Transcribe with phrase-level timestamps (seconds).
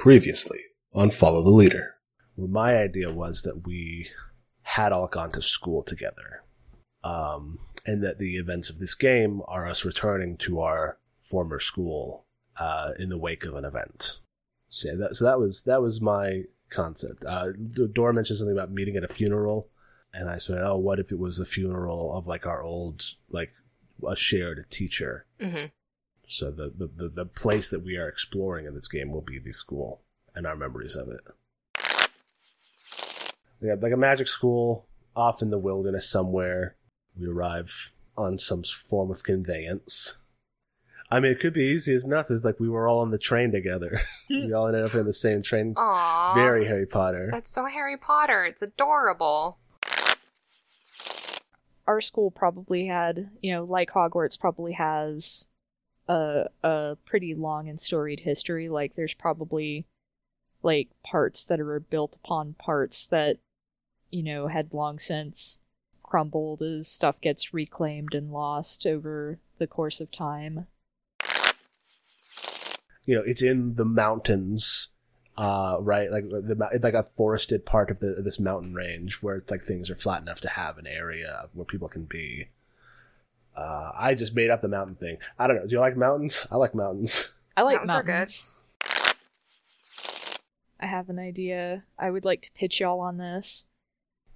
[0.00, 0.60] Previously
[0.94, 1.96] on Follow the Leader.
[2.34, 4.08] Well, my idea was that we
[4.62, 6.42] had all gone to school together,
[7.04, 12.24] um, and that the events of this game are us returning to our former school
[12.56, 14.20] uh, in the wake of an event.
[14.70, 17.22] So, yeah, that, so that was that was my concept.
[17.26, 17.48] Uh,
[17.92, 19.68] Dora mentioned something about meeting at a funeral,
[20.14, 23.52] and I said, "Oh, what if it was the funeral of like our old like
[24.08, 25.66] a shared teacher?" Mm-hmm.
[26.30, 29.40] So the, the, the, the place that we are exploring in this game will be
[29.40, 30.02] the school
[30.32, 31.22] and our memories of it.
[33.60, 36.76] We have like a magic school off in the wilderness somewhere.
[37.18, 40.14] We arrive on some form of conveyance.
[41.10, 43.18] I mean, it could be easy as enough as like we were all on the
[43.18, 44.00] train together.
[44.30, 45.74] we all ended up in the same train.
[45.76, 46.34] Aww.
[46.36, 47.28] Very Harry Potter.
[47.32, 48.44] That's so Harry Potter.
[48.44, 49.58] It's adorable.
[51.88, 55.48] Our school probably had, you know, like Hogwarts probably has
[56.10, 58.68] a a pretty long and storied history.
[58.68, 59.86] Like there's probably
[60.62, 63.38] like parts that are built upon parts that
[64.10, 65.60] you know had long since
[66.02, 70.66] crumbled as stuff gets reclaimed and lost over the course of time.
[73.06, 74.88] You know, it's in the mountains,
[75.38, 76.10] uh, right?
[76.10, 79.88] Like the it's like a forested part of the this mountain range where like things
[79.88, 82.48] are flat enough to have an area where people can be.
[83.56, 85.18] Uh, I just made up the mountain thing.
[85.38, 85.66] I don't know.
[85.66, 86.46] Do you like mountains?
[86.50, 87.42] I like mountains.
[87.56, 88.12] I like Mountains are good.
[88.12, 88.48] mountains.
[90.80, 91.84] I have an idea.
[91.98, 93.66] I would like to pitch y'all on this.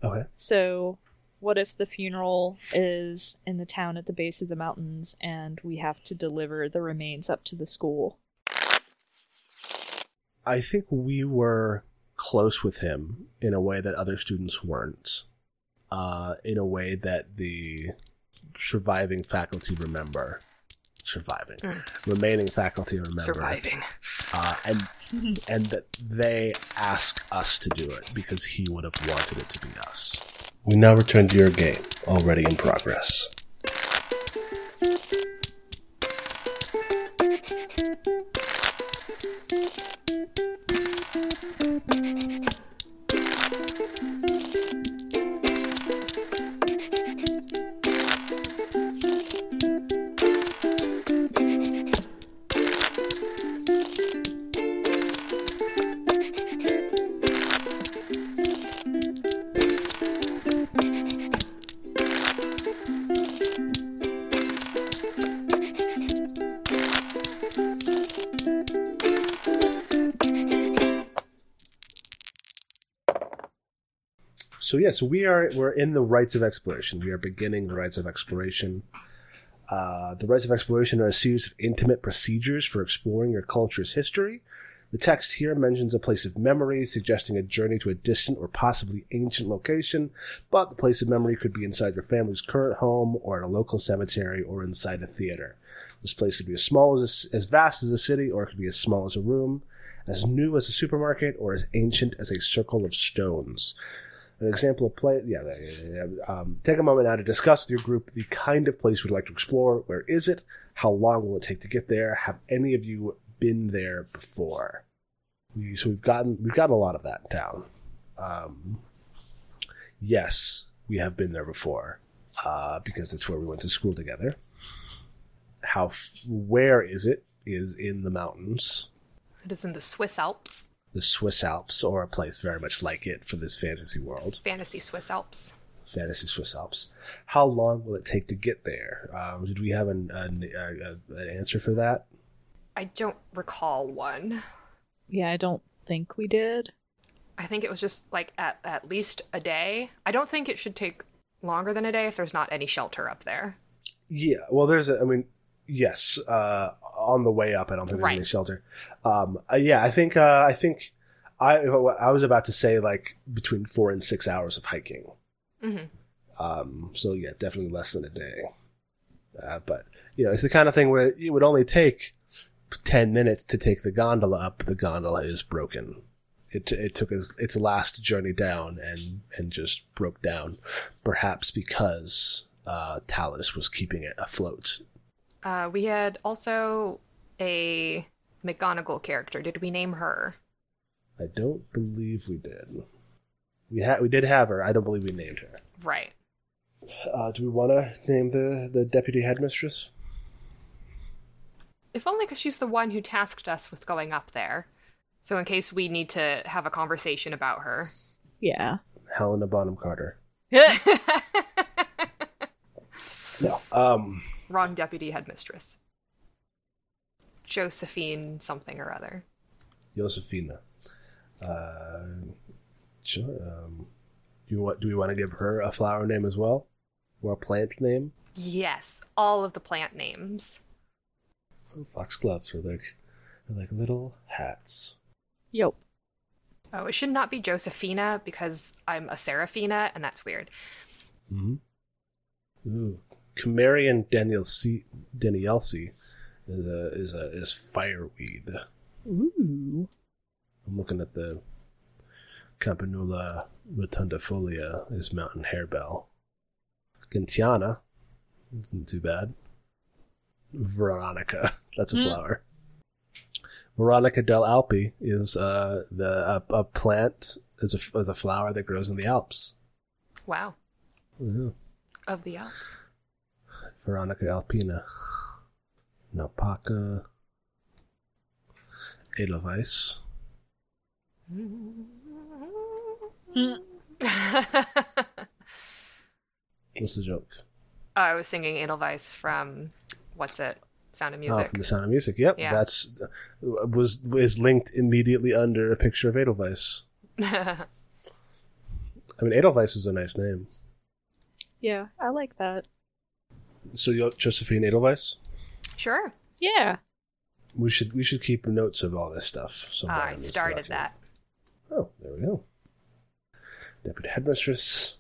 [0.02, 0.24] Okay.
[0.36, 0.98] So,
[1.40, 5.58] what if the funeral is in the town at the base of the mountains and
[5.62, 8.18] we have to deliver the remains up to the school?
[10.46, 11.84] I think we were
[12.16, 15.22] close with him in a way that other students weren't.
[15.90, 17.90] Uh, in a way that the
[18.58, 20.40] surviving faculty remember.
[21.02, 21.58] Surviving.
[21.58, 22.06] Mm.
[22.06, 23.20] Remaining faculty remember.
[23.20, 23.82] Surviving.
[24.32, 24.82] Uh, and
[25.48, 29.60] and that they ask us to do it because he would have wanted it to
[29.60, 30.50] be us.
[30.64, 33.28] We now return to your game, already in progress.
[74.74, 76.98] So yes, we are we're in the rites of exploration.
[76.98, 78.83] We are beginning the rites of exploration.
[79.70, 83.95] Uh, the rites of exploration are a series of intimate procedures for exploring your culture's
[83.95, 84.42] history.
[84.90, 88.48] The text here mentions a place of memory, suggesting a journey to a distant or
[88.48, 90.11] possibly ancient location,
[90.51, 93.46] but the place of memory could be inside your family's current home, or at a
[93.46, 95.55] local cemetery, or inside a theater.
[96.02, 98.48] This place could be as small as a, as vast as a city, or it
[98.48, 99.63] could be as small as a room,
[100.08, 103.77] as new as a supermarket, or as ancient as a circle of stones.
[104.40, 105.42] An example of play, yeah.
[106.27, 109.12] Um, take a moment now to discuss with your group the kind of place you'd
[109.12, 109.84] like to explore.
[109.86, 110.45] Where is it?
[110.74, 112.14] How long will it take to get there?
[112.14, 114.84] Have any of you been there before?
[115.55, 117.64] We, so we've gotten we've gotten a lot of that down.
[118.18, 118.80] Um,
[120.00, 122.01] yes, we have been there before
[122.45, 124.34] uh, because that's where we went to school together.
[125.62, 125.90] How?
[126.28, 127.24] Where is it?
[127.46, 128.88] Is in the mountains
[129.44, 130.69] It is in the Swiss Alps.
[130.94, 134.78] The Swiss Alps, or a place very much like it for this fantasy world, Fantasy
[134.78, 135.52] Swiss Alps.
[135.84, 136.88] fantasy Swiss Alps.
[137.26, 139.10] How long will it take to get there?
[139.14, 142.06] Um, did we have an, an, uh, an answer for that?
[142.76, 144.43] I don't recall one.
[145.08, 146.72] Yeah, I don't think we did.
[147.37, 149.90] I think it was just like at, at least a day.
[150.06, 151.02] I don't think it should take
[151.43, 153.56] longer than a day if there's not any shelter up there.
[154.08, 155.25] Yeah, well, there's a, I mean,
[155.67, 158.17] yes, uh, on the way up, I don't think there's Right.
[158.17, 158.62] any shelter.
[159.05, 160.93] Um, uh, yeah, I think, uh, I think,
[161.40, 165.05] I, I was about to say like between four and six hours of hiking.
[165.61, 165.78] hmm
[166.38, 168.43] Um, so yeah, definitely less than a day.
[169.43, 169.84] Uh, but
[170.16, 172.14] you know, it's the kind of thing where it would only take
[172.84, 174.64] ten minutes to take the gondola up.
[174.64, 176.02] The gondola is broken.
[176.50, 180.58] It it took its, its last journey down and and just broke down,
[181.02, 184.81] perhaps because uh, Talus was keeping it afloat.
[185.44, 187.00] Uh, we had also
[187.38, 188.06] a
[188.44, 189.43] McGonagall character.
[189.43, 190.37] Did we name her?
[191.20, 192.82] I don't believe we did.
[193.70, 194.64] We had we did have her.
[194.64, 195.61] I don't believe we named her.
[195.82, 196.12] Right.
[197.12, 199.91] Uh, do we want to name the the deputy headmistress?
[201.93, 204.67] If only because she's the one who tasked us with going up there.
[205.23, 207.93] So in case we need to have a conversation about her.
[208.41, 208.79] Yeah.
[209.17, 210.19] Helena Bonham Carter.
[210.52, 210.79] Wrong
[213.41, 213.61] No.
[213.73, 214.23] Um.
[214.74, 215.76] Deputy headmistress.
[217.44, 219.24] Josephine something or other.
[219.96, 220.60] Josephina.
[221.42, 222.04] Uh,
[223.02, 223.24] sure.
[223.24, 223.86] Um,
[224.46, 224.80] do you want?
[224.80, 226.66] Do we want to give her a flower name as well,
[227.22, 228.12] or a plant name?
[228.34, 230.60] Yes, all of the plant names.
[231.76, 232.96] Oh, foxgloves are like,
[233.48, 234.96] are like little hats.
[235.52, 235.74] Yep.
[236.72, 240.50] Oh, it should not be Josephina because I'm a Seraphina, and that's weird.
[241.32, 241.54] Mm-hmm.
[242.68, 242.98] Ooh.
[243.36, 244.84] Camarian Danielsi
[245.16, 245.90] Danielsi
[246.48, 248.48] is a is a is fireweed.
[249.06, 249.88] Ooh.
[250.66, 251.40] I'm looking at the
[252.60, 253.46] Campanula
[253.76, 256.06] rotundifolia is mountain harebell.
[257.10, 257.78] Gentiana
[258.60, 259.34] isn't too bad.
[260.52, 262.04] Veronica, that's a Hmm.
[262.08, 262.42] flower.
[263.76, 268.62] Veronica del Alpi is uh, the a, a plant is a is a flower that
[268.62, 269.54] grows in the Alps.
[270.26, 270.54] Wow,
[271.20, 271.52] Mhm.
[272.06, 272.76] of the Alps.
[273.84, 274.84] Veronica alpina.
[276.14, 277.04] Naupaka.
[279.19, 279.98] Edelweiss.
[286.78, 287.28] What's the joke?
[287.96, 289.70] Oh, I was singing Edelweiss from
[290.16, 290.58] what's it?
[290.92, 291.40] Sound of oh, Music.
[291.40, 292.19] Oh, from the Sound of Music.
[292.19, 292.52] Yep, Yeah.
[292.52, 292.88] that's
[293.40, 296.84] was is linked immediately under a picture of Edelweiss.
[297.20, 297.66] I
[299.22, 300.46] mean, Edelweiss is a nice name.
[301.60, 302.66] Yeah, I like that.
[303.72, 305.16] So, yo- Josephine Edelweiss.
[305.76, 306.12] sure.
[306.40, 306.76] Yeah.
[307.56, 309.69] We should we should keep notes of all this stuff.
[309.72, 310.69] somewhere oh, I in this started document.
[310.70, 310.94] that.
[311.70, 312.43] Oh, there we go.
[313.84, 314.96] Deputy Headmistress,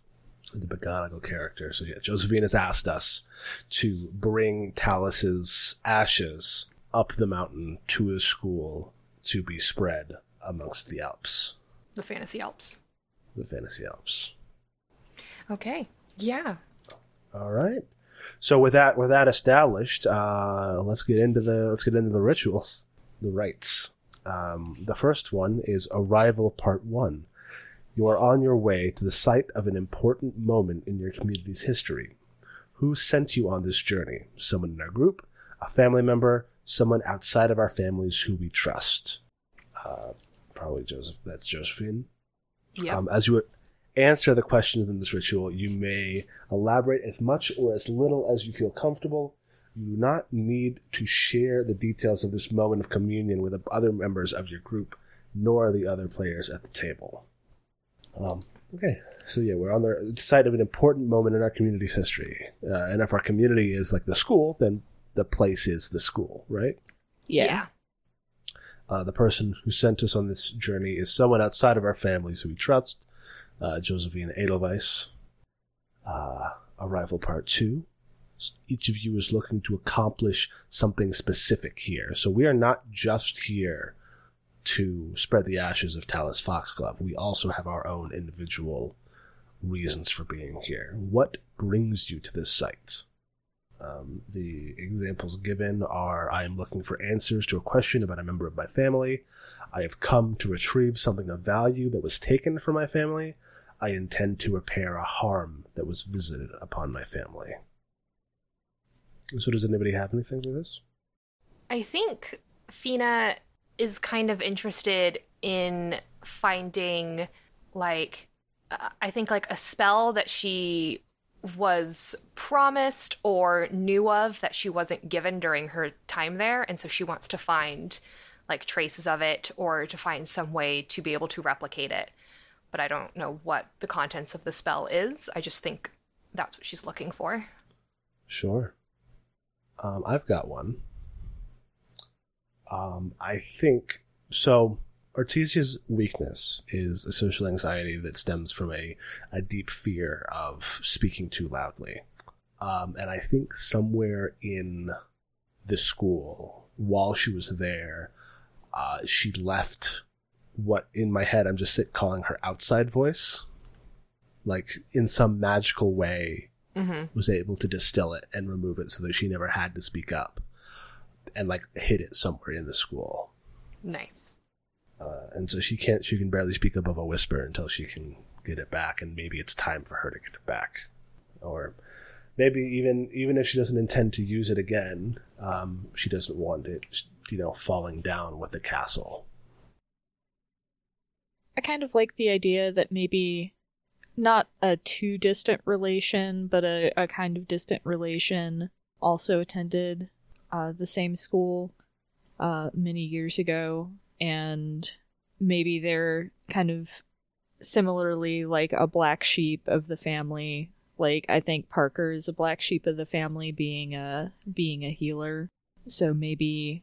[0.54, 1.72] the McGonagall character.
[1.72, 3.22] So yeah, Josephine has asked us
[3.70, 8.92] to bring Talus's ashes up the mountain to his school
[9.24, 10.12] to be spread
[10.46, 11.54] amongst the Alps,
[11.96, 12.78] The Fantasy Alps.
[13.36, 14.34] the Fantasy Alps.
[15.50, 15.88] Okay.
[16.18, 16.56] Yeah.
[17.34, 17.82] All right.
[18.44, 22.20] So with that with that established, uh, let's get into the let's get into the
[22.20, 22.84] rituals,
[23.22, 23.88] the rites.
[24.26, 27.24] Um, the first one is arrival part one.
[27.96, 31.62] You are on your way to the site of an important moment in your community's
[31.62, 32.16] history.
[32.74, 34.24] Who sent you on this journey?
[34.36, 35.26] Someone in our group,
[35.62, 39.20] a family member, someone outside of our families who we trust.
[39.86, 40.12] Uh,
[40.52, 41.16] probably Joseph.
[41.24, 42.04] That's Josephine.
[42.74, 42.94] Yep.
[42.94, 43.42] Um, as you
[43.96, 48.46] answer the questions in this ritual, you may elaborate as much or as little as
[48.46, 49.34] you feel comfortable.
[49.76, 53.92] You do not need to share the details of this moment of communion with other
[53.92, 54.96] members of your group,
[55.34, 57.24] nor the other players at the table.
[58.18, 58.42] Um,
[58.74, 62.36] okay, so yeah, we're on the site of an important moment in our community's history.
[62.62, 64.82] Uh, and if our community is like the school, then
[65.14, 66.78] the place is the school, right?
[67.26, 67.66] Yeah.
[68.88, 72.42] Uh, the person who sent us on this journey is someone outside of our families
[72.42, 73.06] who we trust.
[73.60, 75.08] Uh, Josephine Edelweiss.
[76.06, 77.84] Uh, Arrival Part 2.
[78.38, 82.14] S- Each of you is looking to accomplish something specific here.
[82.14, 83.94] So we are not just here
[84.64, 87.00] to spread the ashes of Talus Foxglove.
[87.00, 88.96] We also have our own individual
[89.62, 90.94] reasons for being here.
[90.98, 93.02] What brings you to this site?
[93.80, 98.24] Um, the examples given are I am looking for answers to a question about a
[98.24, 99.24] member of my family.
[99.72, 103.34] I have come to retrieve something of value that was taken from my family.
[103.80, 107.54] I intend to repair a harm that was visited upon my family.
[109.38, 110.80] So, does anybody have anything for this?
[111.70, 112.40] I think
[112.70, 113.36] Fina
[113.78, 117.28] is kind of interested in finding,
[117.74, 118.28] like,
[118.70, 121.02] uh, I think, like a spell that she
[121.56, 126.62] was promised or knew of that she wasn't given during her time there.
[126.62, 127.98] And so she wants to find,
[128.48, 132.10] like, traces of it or to find some way to be able to replicate it.
[132.74, 135.30] But I don't know what the contents of the spell is.
[135.36, 135.92] I just think
[136.34, 137.46] that's what she's looking for.
[138.26, 138.74] Sure.
[139.80, 140.78] Um, I've got one.
[142.68, 144.80] Um, I think so.
[145.16, 148.96] Artesia's weakness is a social anxiety that stems from a,
[149.30, 152.00] a deep fear of speaking too loudly.
[152.60, 154.90] Um, and I think somewhere in
[155.64, 158.10] the school, while she was there,
[158.72, 160.02] uh, she left
[160.56, 163.46] what in my head I'm just sit- calling her outside voice.
[164.44, 167.16] Like in some magical way, Mm-hmm.
[167.16, 170.10] was able to distill it and remove it so that she never had to speak
[170.12, 170.40] up
[171.36, 173.30] and like hid it somewhere in the school.
[173.84, 174.38] Nice.
[175.00, 178.16] Uh, and so she can't, she can barely speak above a whisper until she can
[178.44, 179.00] get it back.
[179.00, 180.88] And maybe it's time for her to get it back.
[181.40, 181.74] Or
[182.36, 186.66] maybe even, even if she doesn't intend to use it again, um, she doesn't want
[186.66, 186.82] it,
[187.30, 189.26] you know, falling down with the castle.
[191.56, 193.54] I kind of like the idea that maybe
[194.16, 198.70] not a too distant relation, but a, a kind of distant relation
[199.00, 200.08] also attended
[200.52, 201.72] uh, the same school
[202.38, 204.90] uh, many years ago, and
[205.40, 206.88] maybe they're kind of
[207.60, 210.70] similarly like a black sheep of the family.
[210.98, 214.92] Like I think Parker is a black sheep of the family, being a being a
[214.92, 215.48] healer.
[215.86, 216.82] So maybe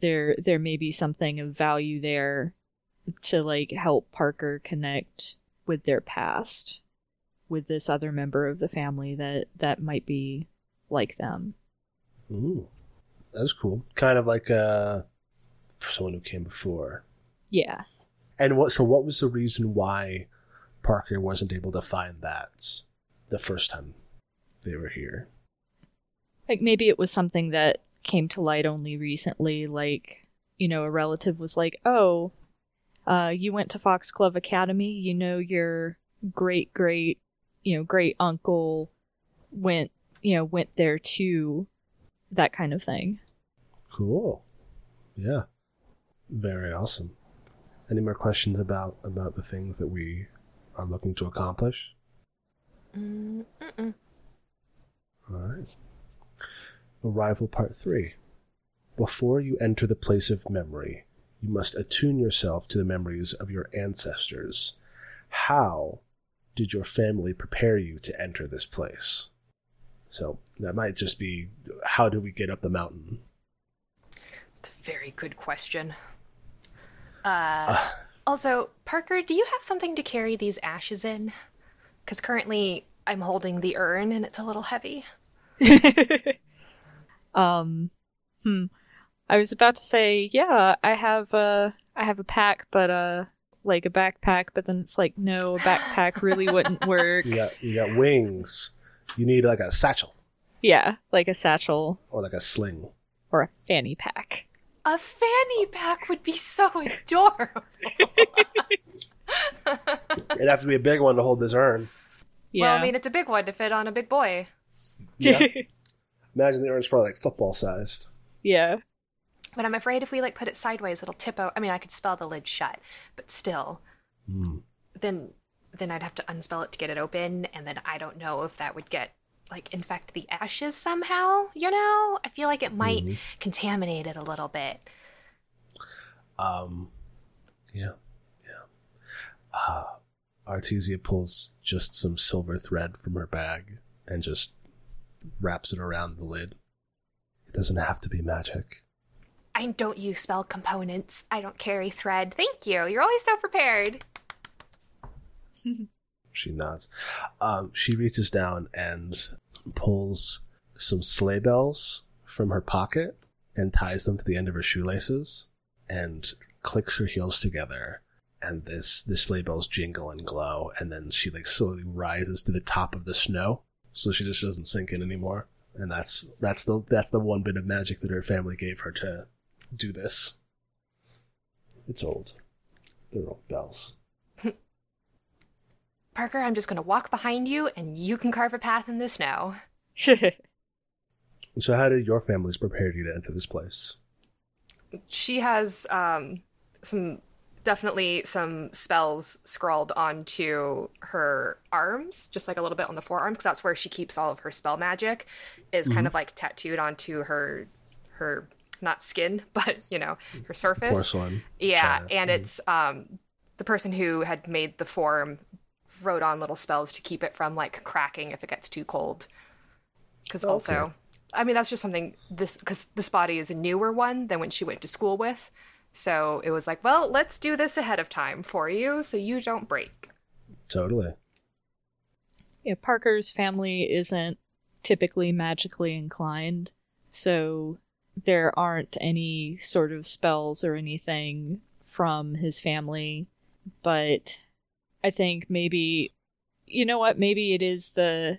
[0.00, 2.54] there there may be something of value there
[3.22, 5.36] to like help Parker connect
[5.66, 6.80] with their past
[7.48, 10.46] with this other member of the family that that might be
[10.90, 11.54] like them.
[12.30, 12.68] Ooh,
[13.32, 13.84] that's cool.
[13.94, 15.02] Kind of like uh,
[15.80, 17.04] someone who came before.
[17.50, 17.82] Yeah.
[18.38, 18.72] And what?
[18.72, 20.26] So, what was the reason why
[20.82, 22.82] Parker wasn't able to find that
[23.30, 23.94] the first time
[24.64, 25.28] they were here?
[26.48, 29.66] Like maybe it was something that came to light only recently.
[29.66, 32.32] Like you know, a relative was like, "Oh,
[33.08, 34.90] uh, you went to Foxglove Academy.
[34.90, 35.98] You know, your
[36.34, 37.18] great great,
[37.62, 38.90] you know, great uncle
[39.50, 39.90] went,
[40.22, 41.66] you know, went there too."
[42.30, 43.20] That kind of thing.
[43.90, 44.44] Cool.
[45.16, 45.44] Yeah.
[46.28, 47.16] Very awesome.
[47.90, 50.26] Any more questions about about the things that we
[50.76, 51.94] are looking to accomplish?
[52.96, 53.94] Mm, mm-mm.
[55.30, 55.68] All right.
[57.04, 58.14] Arrival Part 3.
[58.96, 61.04] Before you enter the place of memory,
[61.42, 64.74] you must attune yourself to the memories of your ancestors.
[65.28, 66.00] How
[66.56, 69.28] did your family prepare you to enter this place?
[70.10, 71.48] So that might just be
[71.84, 73.20] how do we get up the mountain?
[74.58, 75.94] It's a very good question.
[77.24, 77.88] Uh,
[78.26, 81.32] also, Parker, do you have something to carry these ashes in?
[82.04, 85.04] Because currently I'm holding the urn and it's a little heavy.
[87.34, 87.90] um,
[88.42, 88.64] hmm.
[89.28, 93.24] I was about to say, yeah, I have a, I have a pack, but uh,
[93.64, 94.46] like a backpack.
[94.54, 97.24] But then it's like, no, a backpack really wouldn't work.
[97.26, 98.70] You got you got wings.
[99.16, 100.14] You need like a satchel
[100.62, 102.88] Yeah, like a satchel or like a sling.
[103.32, 104.46] or a fanny pack.
[104.84, 107.62] A fanny pack would be so adorable.
[110.30, 111.88] It'd have to be a big one to hold this urn.
[112.52, 112.64] Yeah.
[112.72, 114.46] Well, I mean, it's a big one to fit on a big boy.
[115.18, 115.40] Yeah.
[116.34, 118.06] Imagine the urn's probably like football sized.
[118.42, 118.76] yeah.
[119.58, 121.52] But I'm afraid if we like put it sideways, it'll tip out.
[121.56, 122.78] I mean, I could spell the lid shut,
[123.16, 123.80] but still,
[124.30, 124.62] Mm.
[125.00, 125.34] then
[125.76, 128.44] then I'd have to unspell it to get it open, and then I don't know
[128.44, 129.16] if that would get
[129.50, 131.46] like infect the ashes somehow.
[131.56, 133.18] You know, I feel like it might Mhm.
[133.40, 134.78] contaminate it a little bit.
[136.38, 136.92] Um,
[137.74, 137.94] yeah,
[138.44, 138.62] yeah.
[139.52, 139.96] Uh,
[140.46, 144.52] Artesia pulls just some silver thread from her bag and just
[145.40, 146.54] wraps it around the lid.
[147.48, 148.84] It doesn't have to be magic.
[149.58, 151.24] I don't use spell components.
[151.32, 152.32] I don't carry thread.
[152.32, 152.86] Thank you.
[152.86, 154.04] You're always so prepared.
[156.30, 156.88] She nods.
[157.40, 159.16] Um, she reaches down and
[159.74, 160.42] pulls
[160.76, 163.18] some sleigh bells from her pocket
[163.56, 165.48] and ties them to the end of her shoelaces
[165.90, 168.02] and clicks her heels together.
[168.40, 172.52] And this the sleigh bells jingle and glow, and then she like slowly rises to
[172.52, 173.62] the top of the snow,
[173.92, 175.48] so she just doesn't sink in anymore.
[175.74, 178.92] And that's that's the that's the one bit of magic that her family gave her
[178.92, 179.26] to
[179.74, 180.34] do this.
[181.88, 182.34] It's old.
[183.12, 183.94] They're old bells.
[186.14, 188.98] Parker, I'm just going to walk behind you and you can carve a path in
[188.98, 189.54] the snow.
[191.60, 193.94] So how did your families prepare you to enter this place?
[195.08, 196.42] She has um,
[196.82, 197.20] some
[197.64, 203.32] definitely some spells scrawled onto her arms, just like a little bit on the forearm,
[203.32, 205.26] because that's where she keeps all of her spell magic.
[205.72, 207.66] Is kind of like tattooed onto her
[208.12, 208.48] her
[208.80, 210.16] not skin, but you know
[210.46, 210.90] her surface.
[210.90, 211.42] Porcelain.
[211.58, 212.08] Yeah, China.
[212.10, 212.34] and Mhm.
[212.34, 213.18] it's um
[213.58, 215.38] the person who had made the form
[216.02, 219.26] wrote on little spells to keep it from like cracking if it gets too cold.
[220.24, 220.94] Because also,
[221.32, 224.50] I mean that's just something this because this body is a newer one than when
[224.50, 225.50] she went to school with.
[225.92, 229.40] So it was like, well, let's do this ahead of time for you so you
[229.40, 230.10] don't break.
[230.68, 231.14] Totally.
[232.62, 234.38] yeah, Parker's family isn't
[234.82, 236.70] typically magically inclined,
[237.10, 237.78] so
[238.24, 243.26] there aren't any sort of spells or anything from his family.
[243.82, 244.40] But
[245.02, 246.12] I think maybe,
[246.66, 247.18] you know what?
[247.18, 248.38] Maybe it is the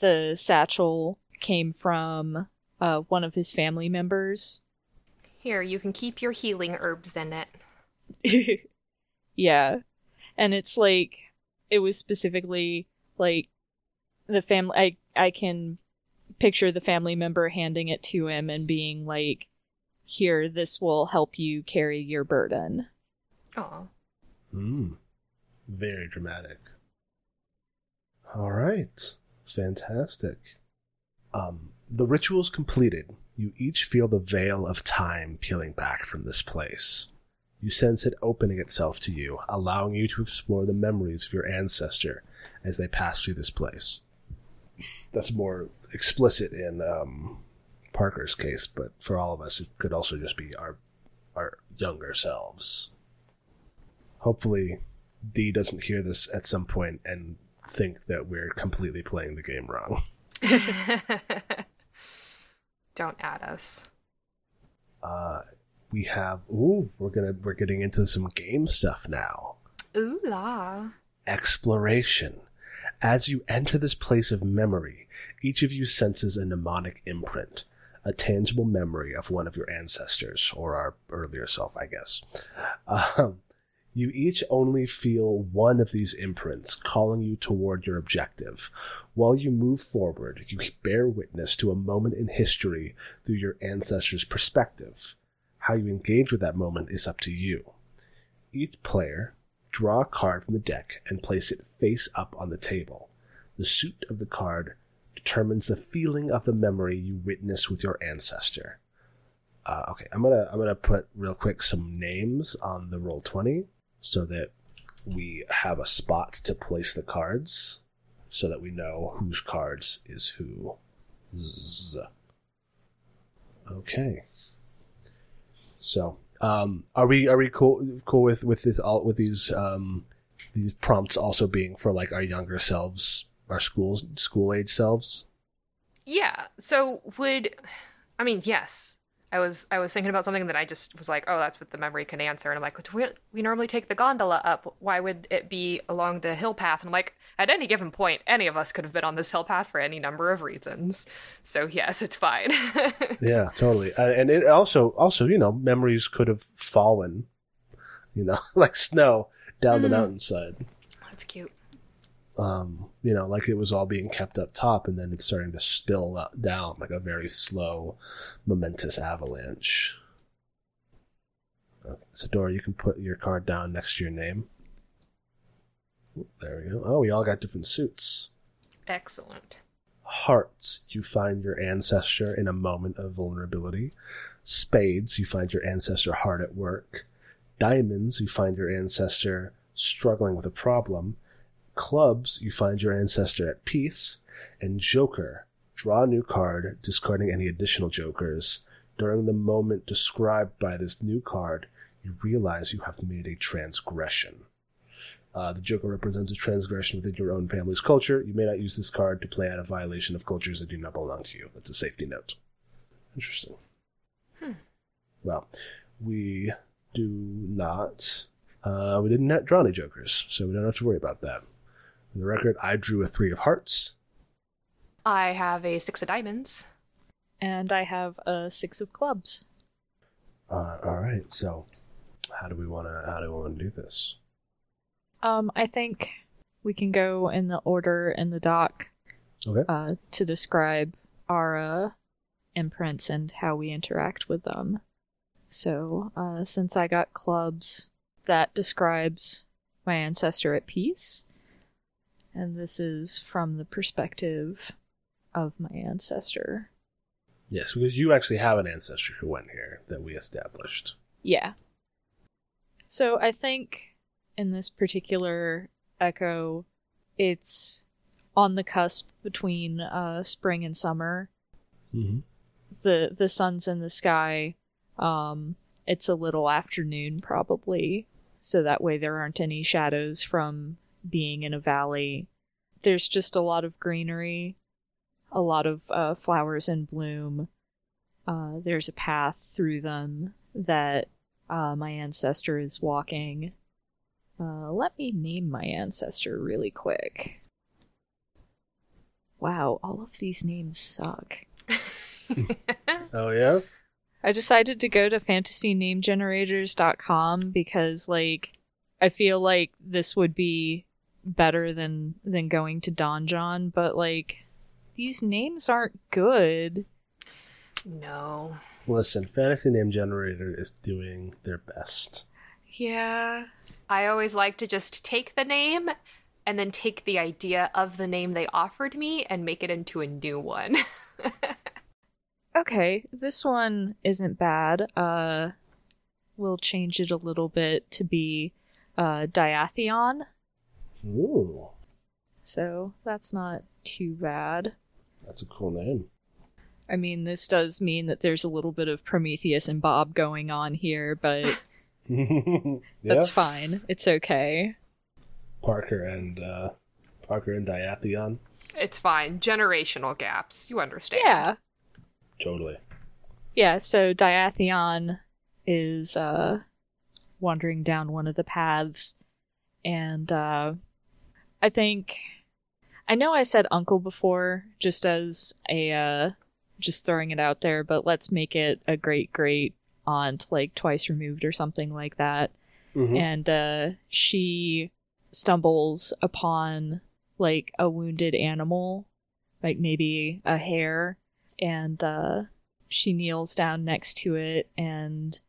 [0.00, 2.48] the satchel came from
[2.80, 4.60] uh, one of his family members.
[5.38, 8.68] Here, you can keep your healing herbs in it.
[9.36, 9.80] yeah.
[10.36, 11.16] And it's like
[11.70, 12.86] it was specifically
[13.18, 13.48] like
[14.26, 15.78] the family I I can
[16.38, 19.46] picture the family member handing it to him and being like
[20.04, 22.86] here this will help you carry your burden.
[23.56, 23.88] Oh,
[24.54, 24.92] Hmm.
[25.66, 26.58] Very dramatic.
[28.34, 29.14] All right.
[29.46, 30.38] Fantastic.
[31.32, 33.16] Um, the ritual's completed.
[33.36, 37.08] You each feel the veil of time peeling back from this place.
[37.60, 41.48] You sense it opening itself to you, allowing you to explore the memories of your
[41.48, 42.22] ancestor
[42.62, 44.02] as they pass through this place.
[45.12, 47.38] That's more explicit in um,
[47.92, 50.76] Parker's case, but for all of us, it could also just be our
[51.36, 52.90] our younger selves.
[54.18, 54.80] Hopefully,
[55.32, 59.66] D doesn't hear this at some point and think that we're completely playing the game
[59.66, 60.02] wrong.
[62.94, 63.84] Don't add us.
[65.02, 65.42] Uh,
[65.90, 69.56] we have ooh, we're gonna we're getting into some game stuff now.
[69.96, 70.88] Ooh la.
[71.26, 72.40] Exploration.
[73.04, 75.08] As you enter this place of memory,
[75.42, 77.64] each of you senses a mnemonic imprint,
[78.02, 82.22] a tangible memory of one of your ancestors, or our earlier self, I guess.
[82.88, 83.42] Um,
[83.92, 88.70] you each only feel one of these imprints calling you toward your objective.
[89.12, 94.24] While you move forward, you bear witness to a moment in history through your ancestor's
[94.24, 95.14] perspective.
[95.58, 97.72] How you engage with that moment is up to you.
[98.50, 99.33] Each player
[99.74, 103.08] draw a card from the deck and place it face up on the table.
[103.58, 104.76] The suit of the card
[105.16, 108.78] determines the feeling of the memory you witness with your ancestor.
[109.66, 113.64] Uh, okay, I'm gonna I'm gonna put real quick some names on the Roll20
[114.00, 114.50] so that
[115.04, 117.80] we have a spot to place the cards,
[118.28, 120.76] so that we know whose cards is who.
[123.70, 124.24] Okay.
[125.80, 130.04] So, um, are we are we cool cool with with this all with these um
[130.52, 135.24] these prompts also being for like our younger selves, our schools school age selves?
[136.04, 136.46] Yeah.
[136.58, 137.54] So would
[138.18, 138.96] I mean yes.
[139.32, 141.70] I was I was thinking about something that I just was like, oh, that's what
[141.70, 144.76] the memory can answer, and I'm like, we, we normally take the gondola up.
[144.80, 146.82] Why would it be along the hill path?
[146.82, 149.30] And I'm like, at any given point, any of us could have been on this
[149.32, 151.06] hill path for any number of reasons.
[151.42, 152.50] So yes, it's fine.
[153.20, 153.92] yeah, totally.
[153.94, 157.26] Uh, and it also also you know memories could have fallen,
[158.14, 159.28] you know, like snow
[159.60, 159.92] down the Mm.
[159.92, 160.56] mountainside.
[161.10, 161.52] that's cute.
[162.38, 165.52] um, you know, like it was all being kept up top, and then it's starting
[165.52, 167.96] to spill down like a very slow,
[168.46, 169.98] momentous avalanche.
[171.86, 174.48] Okay, so Dora, you can put your card down next to your name.
[176.40, 176.82] There we go.
[176.84, 178.30] Oh, we all got different suits.
[178.86, 179.56] Excellent.
[180.02, 183.92] Hearts, you find your ancestor in a moment of vulnerability.
[184.42, 187.06] Spades, you find your ancestor hard at work.
[187.58, 191.16] Diamonds, you find your ancestor struggling with a problem.
[191.74, 194.18] Clubs, you find your ancestor at peace.
[194.60, 198.60] And Joker, draw a new card, discarding any additional jokers.
[198.98, 201.66] During the moment described by this new card,
[202.02, 204.42] you realize you have made a transgression.
[205.34, 208.22] Uh, the Joker represents a transgression within your own family's culture.
[208.22, 210.76] You may not use this card to play out a violation of cultures that do
[210.76, 211.50] not belong to you.
[211.54, 212.34] That's a safety note.
[213.16, 213.54] Interesting.
[214.40, 214.52] Hmm.
[215.24, 215.48] Well,
[216.00, 216.52] we
[216.92, 218.26] do not.
[218.62, 221.42] Uh, we didn't draw any jokers, so we don't have to worry about that.
[222.12, 223.94] For the record, I drew a three of hearts.
[225.04, 226.64] I have a six of diamonds.
[227.40, 229.44] And I have a six of clubs.
[230.48, 231.66] Uh, all right, so
[232.40, 233.10] how do we want to?
[233.10, 234.16] How do we want to do this?
[235.24, 236.10] Um, I think
[236.62, 238.86] we can go in the order in the doc
[239.46, 239.64] Okay.
[239.68, 240.94] uh, to describe
[241.30, 241.90] our uh,
[242.54, 244.80] imprints and how we interact with them.
[245.48, 247.88] So, uh, since I got clubs,
[248.26, 249.44] that describes
[249.86, 251.24] my ancestor at peace.
[252.34, 254.72] And this is from the perspective
[255.34, 256.70] of my ancestor.
[257.48, 260.96] Yes, because you actually have an ancestor who went here that we established.
[261.22, 261.54] Yeah.
[262.84, 263.93] So I think
[264.36, 265.68] in this particular
[266.00, 266.64] echo,
[267.18, 267.84] it's
[268.36, 271.30] on the cusp between uh, spring and summer.
[271.94, 272.20] Mm-hmm.
[272.82, 274.56] The the sun's in the sky.
[274.98, 278.06] Um, it's a little afternoon probably,
[278.38, 280.76] so that way there aren't any shadows from
[281.08, 282.26] being in a valley.
[282.82, 284.56] There's just a lot of greenery,
[285.32, 287.48] a lot of uh, flowers in bloom.
[288.26, 291.08] Uh, there's a path through them that
[291.48, 293.52] uh, my ancestor is walking.
[294.38, 297.40] Uh, let me name my ancestor really quick.
[299.40, 301.34] Wow, all of these names suck.
[303.12, 303.60] Oh yeah.
[304.22, 308.48] I decided to go to fantasynamegenerators.com because like
[309.02, 310.86] I feel like this would be
[311.24, 314.36] better than than going to Donjon, but like
[314.96, 316.86] these names aren't good.
[317.84, 318.56] no.
[318.86, 322.24] Listen, Fantasy Name Generator is doing their best.
[322.68, 323.44] Yeah.
[323.88, 325.90] I always like to just take the name
[326.46, 330.00] and then take the idea of the name they offered me and make it into
[330.00, 330.76] a new one.
[332.56, 334.86] Okay, this one isn't bad.
[334.96, 335.50] Uh,
[336.36, 338.52] we'll change it a little bit to be
[338.96, 340.20] uh, Diathion.
[341.04, 341.66] Ooh,
[342.44, 344.74] So that's not too bad.
[345.26, 346.04] that's a cool name.
[346.88, 350.52] I mean, this does mean that there's a little bit of Prometheus and Bob going
[350.52, 351.60] on here, but
[352.08, 352.78] yeah.
[353.02, 353.80] that's fine.
[353.88, 354.76] It's okay.
[355.62, 356.70] Parker and uh,
[357.26, 358.38] Parker and Diathion.
[358.76, 359.40] it's fine.
[359.40, 360.68] Generational gaps.
[360.70, 361.22] You understand.
[361.24, 361.54] Yeah.
[362.42, 362.76] Totally.
[363.54, 365.20] Yeah, so Diathion
[365.66, 366.58] is uh
[367.40, 369.16] wandering down one of the paths
[369.84, 370.74] and uh
[371.62, 372.16] I think
[373.08, 376.30] I know I said uncle before just as a uh
[376.80, 379.74] just throwing it out there, but let's make it a great great
[380.06, 382.50] aunt like twice removed or something like that.
[382.94, 383.18] Mhm.
[383.18, 384.90] And uh she
[385.32, 387.00] stumbles upon
[387.38, 389.06] like a wounded animal,
[389.62, 391.16] like maybe a hare,
[391.58, 392.42] and uh
[392.88, 395.40] she kneels down next to it and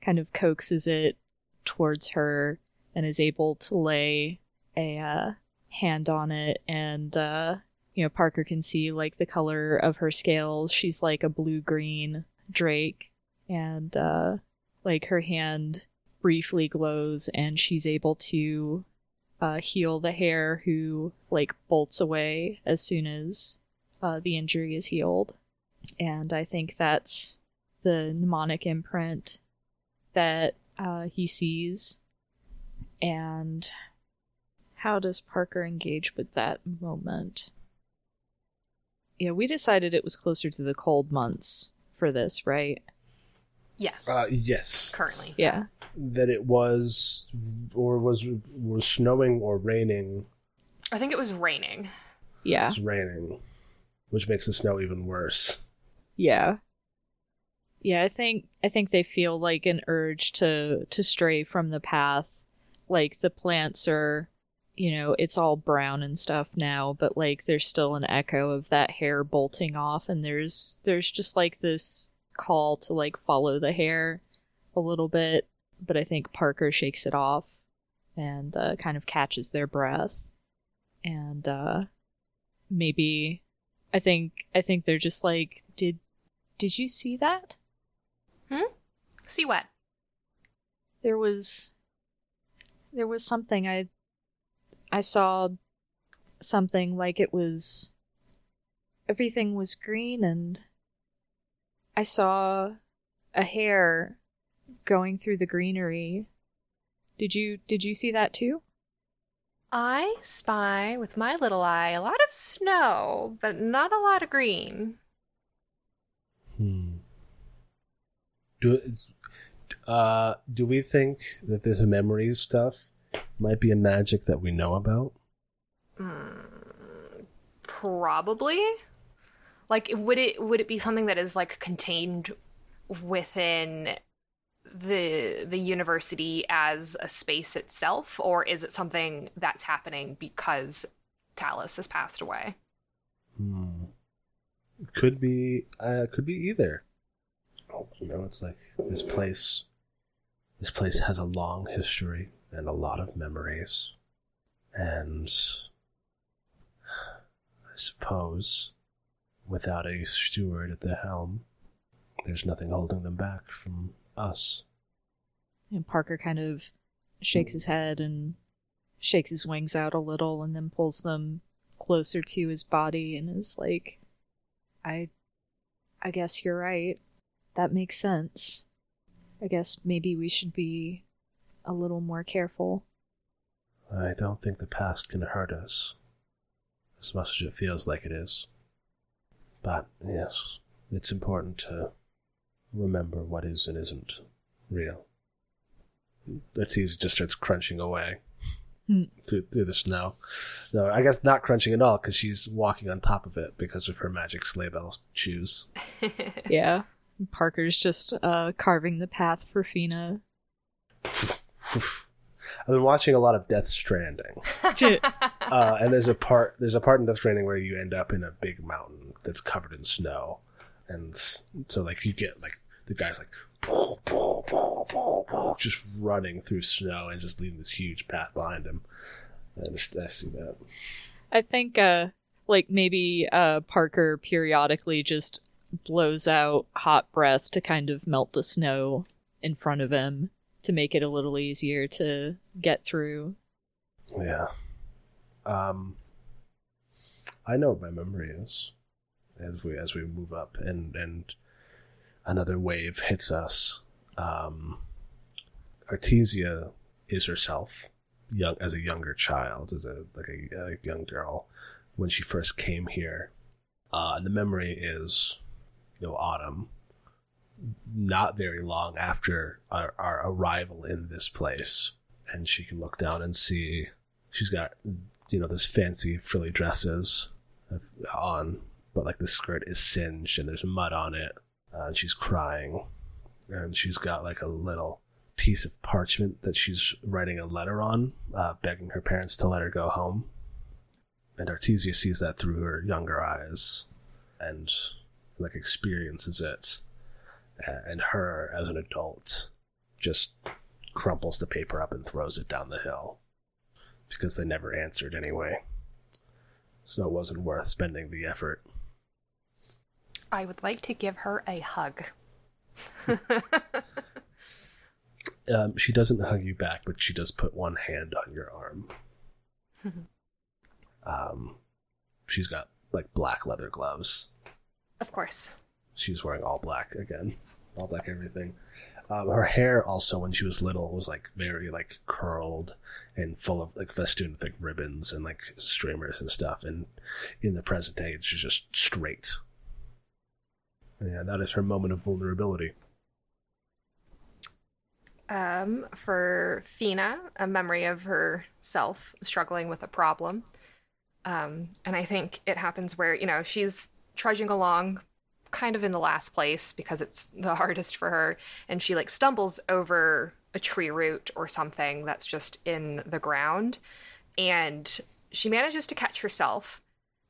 [0.00, 1.16] kind of coaxes it
[1.64, 2.58] towards her
[2.94, 4.40] and is able to lay
[4.76, 5.32] a uh,
[5.68, 7.54] hand on it and uh
[7.94, 11.60] you know Parker can see like the color of her scales she's like a blue
[11.60, 13.09] green drake
[13.50, 14.36] and uh
[14.84, 15.84] like her hand
[16.22, 18.84] briefly glows and she's able to
[19.40, 23.58] uh heal the hare who like bolts away as soon as
[24.02, 25.34] uh the injury is healed
[25.98, 27.38] and I think that's
[27.82, 29.38] the mnemonic imprint
[30.12, 32.00] that uh, he sees.
[33.00, 33.68] And
[34.76, 37.48] how does Parker engage with that moment?
[39.18, 42.82] Yeah, we decided it was closer to the cold months for this, right?
[43.80, 44.06] Yes.
[44.06, 44.92] Uh, yes.
[44.94, 45.34] Currently.
[45.38, 45.64] Yeah.
[45.96, 47.30] That it was,
[47.74, 50.26] or was was snowing or raining.
[50.92, 51.88] I think it was raining.
[52.44, 52.68] Yeah.
[52.68, 53.40] It's raining,
[54.10, 55.66] which makes the snow even worse.
[56.16, 56.58] Yeah.
[57.80, 61.80] Yeah, I think I think they feel like an urge to to stray from the
[61.80, 62.44] path.
[62.86, 64.28] Like the plants are,
[64.74, 68.68] you know, it's all brown and stuff now, but like there's still an echo of
[68.68, 73.72] that hare bolting off and there's there's just like this call to like follow the
[73.72, 74.20] hare
[74.74, 75.46] a little bit,
[75.84, 77.44] but I think Parker shakes it off
[78.16, 80.30] and uh, kind of catches their breath.
[81.04, 81.84] And uh
[82.70, 83.42] maybe
[83.92, 85.98] I think I think they're just like did
[86.58, 87.56] did you see that?
[88.50, 88.72] Hmm.
[89.26, 89.64] See what?
[91.02, 91.74] There was
[92.92, 93.88] there was something I
[94.92, 95.48] I saw
[96.40, 97.92] something like it was
[99.08, 100.60] everything was green and
[101.96, 102.70] I saw
[103.34, 104.16] a hare
[104.84, 106.26] going through the greenery.
[107.18, 108.62] Did you did you see that too?
[109.72, 114.30] I spy with my little eye a lot of snow, but not a lot of
[114.30, 114.94] green.
[116.56, 116.98] Hmm.
[118.60, 118.80] Do
[119.86, 122.88] uh do we think that this memory stuff
[123.38, 125.12] might be a magic that we know about?
[125.98, 127.26] Mm,
[127.62, 128.60] probably.
[129.70, 132.32] Like, would it would it be something that is like contained
[133.02, 133.96] within
[134.64, 140.84] the the university as a space itself, or is it something that's happening because
[141.36, 142.56] Talus has passed away?
[143.36, 143.84] Hmm.
[144.94, 146.82] Could be uh could be either.
[147.72, 148.56] Oh, you know, it's like
[148.88, 149.64] this place
[150.58, 153.92] this place has a long history and a lot of memories.
[154.74, 155.30] And
[156.88, 158.72] I suppose
[159.50, 161.40] without a steward at the helm,
[162.24, 164.62] there's nothing holding them back from us.
[165.72, 166.62] And Parker kind of
[167.20, 168.34] shakes his head and
[169.00, 171.40] shakes his wings out a little and then pulls them
[171.78, 173.98] closer to his body and is like
[174.84, 175.08] I
[176.02, 176.98] I guess you're right.
[177.56, 178.64] That makes sense.
[179.42, 181.04] I guess maybe we should be
[181.64, 182.84] a little more careful.
[183.92, 185.94] I don't think the past can hurt us
[187.00, 188.46] as much as it feels like it is.
[189.62, 190.58] But yes,
[190.90, 191.92] it's important to
[192.72, 194.20] remember what is and isn't
[194.70, 195.04] real.
[196.54, 198.18] Let's see, it just starts crunching away
[198.86, 199.04] Hmm.
[199.28, 200.14] through, through the snow.
[200.74, 203.88] No, I guess not crunching at all because she's walking on top of it because
[203.88, 205.68] of her magic sleigh bell shoes.
[206.48, 206.82] Yeah.
[207.32, 210.20] Parker's just uh carving the path for Fina.
[212.60, 214.40] I've been watching a lot of Death Stranding.
[214.62, 218.12] uh, and there's a part there's a part in Death Stranding where you end up
[218.12, 220.38] in a big mountain that's covered in snow,
[220.88, 221.16] and
[221.68, 223.28] so like you get like the guy's like
[225.58, 228.82] just running through snow and just leaving this huge path behind him.
[229.56, 230.56] I, understand, I see that.
[231.32, 232.08] I think, uh,
[232.46, 235.40] like maybe uh, Parker periodically just
[235.84, 239.06] blows out hot breath to kind of melt the snow
[239.42, 240.30] in front of him
[240.62, 243.34] to make it a little easier to get through.
[244.18, 244.48] Yeah.
[245.46, 245.96] Um,
[247.46, 248.72] I know what my memory is
[249.38, 251.34] as we as we move up, and and
[252.26, 253.80] another wave hits us.
[254.18, 254.78] Um,
[255.90, 256.72] Artesia
[257.08, 257.88] is herself,
[258.30, 261.46] young as a younger child, as a like a, a young girl
[261.96, 263.30] when she first came here,
[263.92, 265.38] uh, and the memory is,
[266.00, 266.68] you know, autumn.
[267.94, 271.92] Not very long after our, our arrival in this place,
[272.32, 273.88] and she can look down and see
[274.30, 274.72] she's got
[275.30, 277.28] you know those fancy frilly dresses
[278.14, 278.60] on,
[278.94, 281.32] but like the skirt is singed and there's mud on it,
[281.74, 282.86] uh, and she's crying,
[283.48, 285.00] and she's got like a little
[285.36, 289.62] piece of parchment that she's writing a letter on, uh, begging her parents to let
[289.62, 290.24] her go home.
[291.38, 293.86] And Artesia sees that through her younger eyes,
[294.40, 294.70] and
[295.38, 296.82] like experiences it,
[297.66, 299.50] and her as an adult
[299.98, 300.32] just
[300.94, 303.18] crumples the paper up and throws it down the hill
[304.08, 305.62] because they never answered anyway.
[306.84, 308.62] So it wasn't worth spending the effort.
[310.32, 312.04] I would like to give her a hug.
[315.52, 318.88] Um, she doesn't hug you back, but she does put one hand on your arm.
[321.04, 321.56] um,
[322.26, 324.30] she's got like black leather gloves.
[325.00, 325.50] of course.
[325.94, 327.34] She's wearing all black again,
[327.76, 328.54] all black everything.
[329.10, 332.76] Um, her hair also, when she was little, was like very like curled
[333.16, 336.62] and full of like festooned with ribbons and like streamers and stuff.
[336.62, 336.86] And
[337.42, 339.32] in the present day, it's just straight.
[341.00, 342.72] Yeah, that is her moment of vulnerability.
[345.28, 350.44] Um, for Fina, a memory of herself struggling with a problem.
[351.24, 355.00] Um, and I think it happens where, you know, she's trudging along
[355.50, 358.36] kind of in the last place because it's the hardest for her.
[358.68, 363.78] And she like stumbles over a tree root or something that's just in the ground.
[364.36, 366.80] And she manages to catch herself.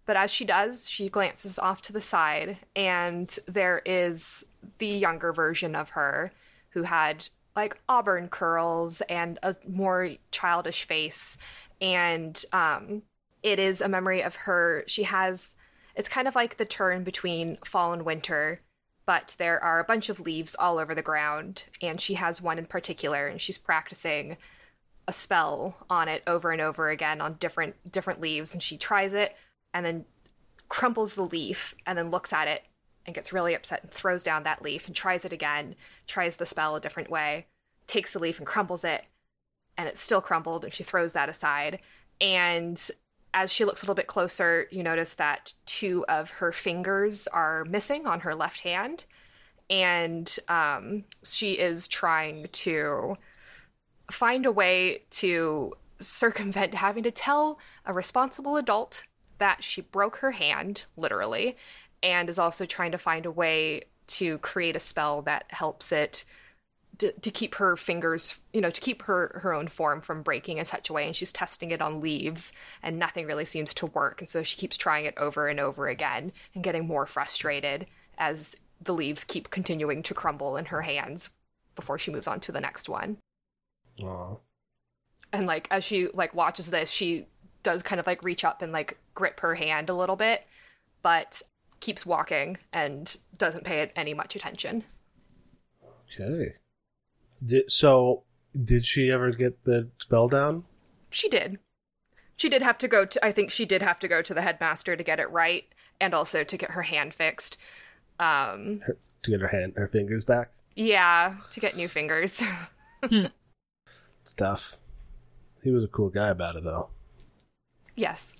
[0.06, 4.44] But as she does she glances off to the side and there is
[4.78, 6.32] the younger version of her
[6.70, 11.36] who had like auburn curls and a more childish face.
[11.80, 13.02] And um
[13.42, 14.84] it is a memory of her.
[14.86, 15.56] She has
[16.00, 18.60] it's kind of like the turn between fall and winter,
[19.04, 22.58] but there are a bunch of leaves all over the ground, and she has one
[22.58, 24.38] in particular, and she's practicing
[25.06, 29.12] a spell on it over and over again on different different leaves, and she tries
[29.12, 29.36] it
[29.74, 30.06] and then
[30.70, 32.62] crumples the leaf and then looks at it
[33.04, 35.74] and gets really upset and throws down that leaf and tries it again,
[36.06, 37.46] tries the spell a different way,
[37.86, 39.04] takes the leaf and crumbles it,
[39.76, 41.78] and it's still crumbled, and she throws that aside.
[42.22, 42.90] And
[43.34, 47.64] as she looks a little bit closer, you notice that two of her fingers are
[47.64, 49.04] missing on her left hand.
[49.68, 53.16] And um, she is trying to
[54.10, 59.04] find a way to circumvent having to tell a responsible adult
[59.38, 61.56] that she broke her hand, literally,
[62.02, 66.24] and is also trying to find a way to create a spell that helps it
[67.00, 70.58] to, to keep her fingers, you know, to keep her her own form from breaking
[70.58, 71.06] in such a way.
[71.06, 74.20] And she's testing it on leaves, and nothing really seems to work.
[74.20, 77.86] And so she keeps trying it over and over again, and getting more frustrated
[78.18, 81.30] as the leaves keep continuing to crumble in her hands
[81.74, 83.16] before she moves on to the next one.
[84.02, 84.36] Aw.
[85.32, 87.26] And like as she like watches this, she
[87.62, 90.46] does kind of like reach up and like grip her hand a little bit,
[91.02, 91.42] but
[91.80, 94.84] keeps walking and doesn't pay it any much attention.
[96.20, 96.54] Okay.
[97.44, 98.24] Did, so,
[98.62, 100.64] did she ever get the spell down?
[101.10, 101.58] She did.
[102.36, 104.42] She did have to go to, I think she did have to go to the
[104.42, 105.64] headmaster to get it right
[106.00, 107.56] and also to get her hand fixed.
[108.18, 110.52] Um, Her, to get her hand, her fingers back?
[110.76, 112.42] yeah, to get new fingers.
[114.24, 114.78] Stuff.
[115.62, 116.88] He was a cool guy about it, though.
[117.96, 118.34] yes.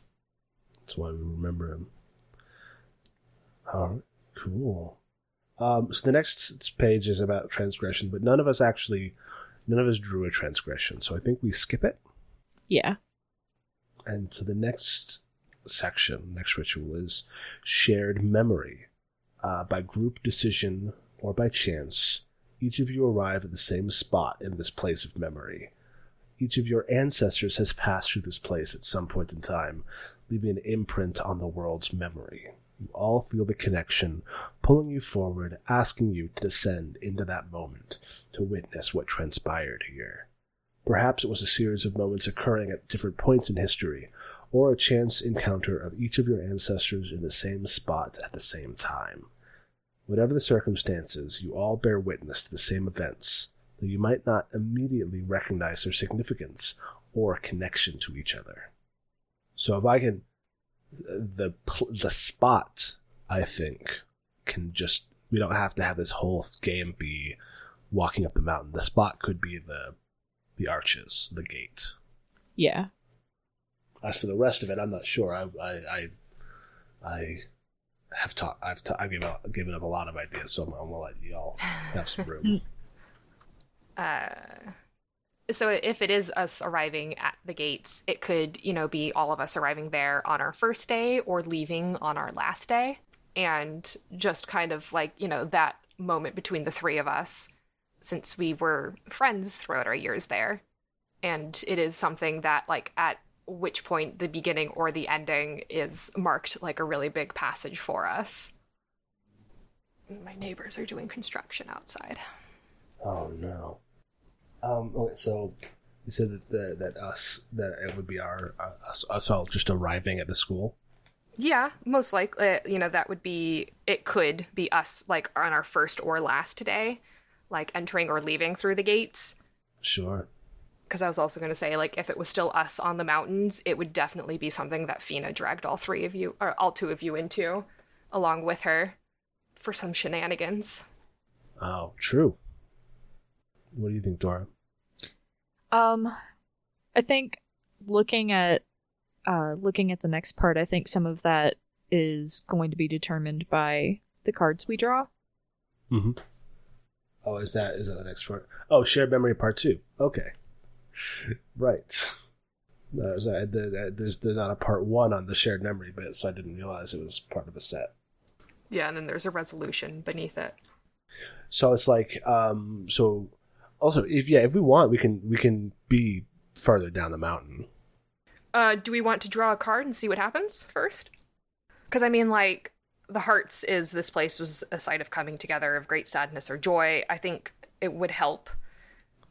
[0.81, 1.87] That's why we remember him.
[3.73, 4.03] Oh,
[4.35, 4.99] cool.
[5.61, 9.14] Um, so the next page is about transgression, but none of us actually,
[9.66, 11.03] none of us drew a transgression.
[11.03, 11.99] So I think we skip it.
[12.68, 12.96] Yeah.
[14.07, 15.18] And so the next
[15.66, 17.25] section, next ritual is
[17.62, 18.87] shared memory.
[19.42, 22.23] Uh, by group decision or by chance,
[22.61, 25.70] each of you arrive at the same spot in this place of memory.
[26.38, 29.85] Each of your ancestors has passed through this place at some point in time,
[30.31, 32.49] leaving an imprint on the world's memory.
[32.81, 34.23] You all feel the connection
[34.62, 37.99] pulling you forward, asking you to descend into that moment
[38.33, 40.29] to witness what transpired here.
[40.87, 44.09] Perhaps it was a series of moments occurring at different points in history,
[44.51, 48.40] or a chance encounter of each of your ancestors in the same spot at the
[48.40, 49.27] same time.
[50.07, 54.49] Whatever the circumstances, you all bear witness to the same events, though you might not
[54.55, 56.75] immediately recognize their significance
[57.12, 58.73] or connection to each other.
[59.55, 60.23] So if I can,
[60.90, 61.55] the
[61.90, 62.96] the spot,
[63.29, 64.03] I think,
[64.44, 67.37] can just we don't have to have this whole game be
[67.90, 68.72] walking up the mountain.
[68.72, 69.94] The spot could be the
[70.57, 71.94] the arches, the gate.
[72.57, 72.87] Yeah.
[74.03, 75.35] As for the rest of it, I'm not sure.
[75.35, 76.09] I I I,
[77.05, 77.37] I
[78.16, 78.59] have taught.
[78.62, 80.98] I've ta- I've given up, given up a lot of ideas, so I'm, I'm gonna
[80.98, 82.61] let y'all have some room.
[83.96, 84.31] Uh,
[85.53, 89.33] so if it is us arriving at the gates, it could, you know, be all
[89.33, 92.99] of us arriving there on our first day or leaving on our last day.
[93.37, 97.49] And just kind of like, you know, that moment between the three of us,
[98.01, 100.63] since we were friends throughout our years there.
[101.23, 106.11] And it is something that, like, at which point the beginning or the ending is
[106.17, 108.53] marked like a really big passage for us.
[110.25, 112.19] My neighbors are doing construction outside.
[113.05, 113.79] oh no.
[114.62, 114.92] Um.
[114.94, 115.14] Okay.
[115.16, 115.55] So
[116.05, 119.46] you said that the, that us that it would be our uh, us, us all
[119.46, 120.77] just arriving at the school.
[121.37, 125.53] Yeah, most likely, uh, you know, that would be, it could be us, like, on
[125.55, 127.01] our first or last day,
[127.49, 129.37] like, entering or leaving through the gates.
[129.81, 130.29] Sure.
[130.85, 133.05] Because I was also going to say, like, if it was still us on the
[133.05, 136.73] mountains, it would definitely be something that Fina dragged all three of you, or all
[136.73, 137.64] two of you into,
[138.12, 138.96] along with her,
[139.55, 140.83] for some shenanigans.
[141.62, 142.37] Oh, true.
[143.74, 144.46] What do you think, Dora?
[145.72, 146.12] Um,
[146.96, 147.38] I think
[147.87, 148.62] looking at
[149.26, 151.56] uh looking at the next part, I think some of that
[151.90, 155.06] is going to be determined by the cards we draw.
[155.90, 156.12] Mm-hmm.
[157.24, 158.48] Oh, is that is that the next part?
[158.70, 159.80] Oh, shared memory part two.
[159.98, 160.30] Okay,
[161.56, 162.06] right.
[162.92, 163.52] No, is that,
[163.96, 166.92] there's there's not a part one on the shared memory bit, so I didn't realize
[166.92, 167.94] it was part of a set.
[168.68, 170.54] Yeah, and then there's a resolution beneath it.
[171.50, 173.28] So it's like, um, so
[173.81, 177.66] also if yeah, if we want, we can we can be further down the mountain.
[178.53, 181.11] Uh, do we want to draw a card and see what happens first?
[181.85, 182.73] Because I mean, like,
[183.09, 186.57] the hearts is this place was a site of coming together of great sadness or
[186.57, 187.05] joy.
[187.09, 188.51] I think it would help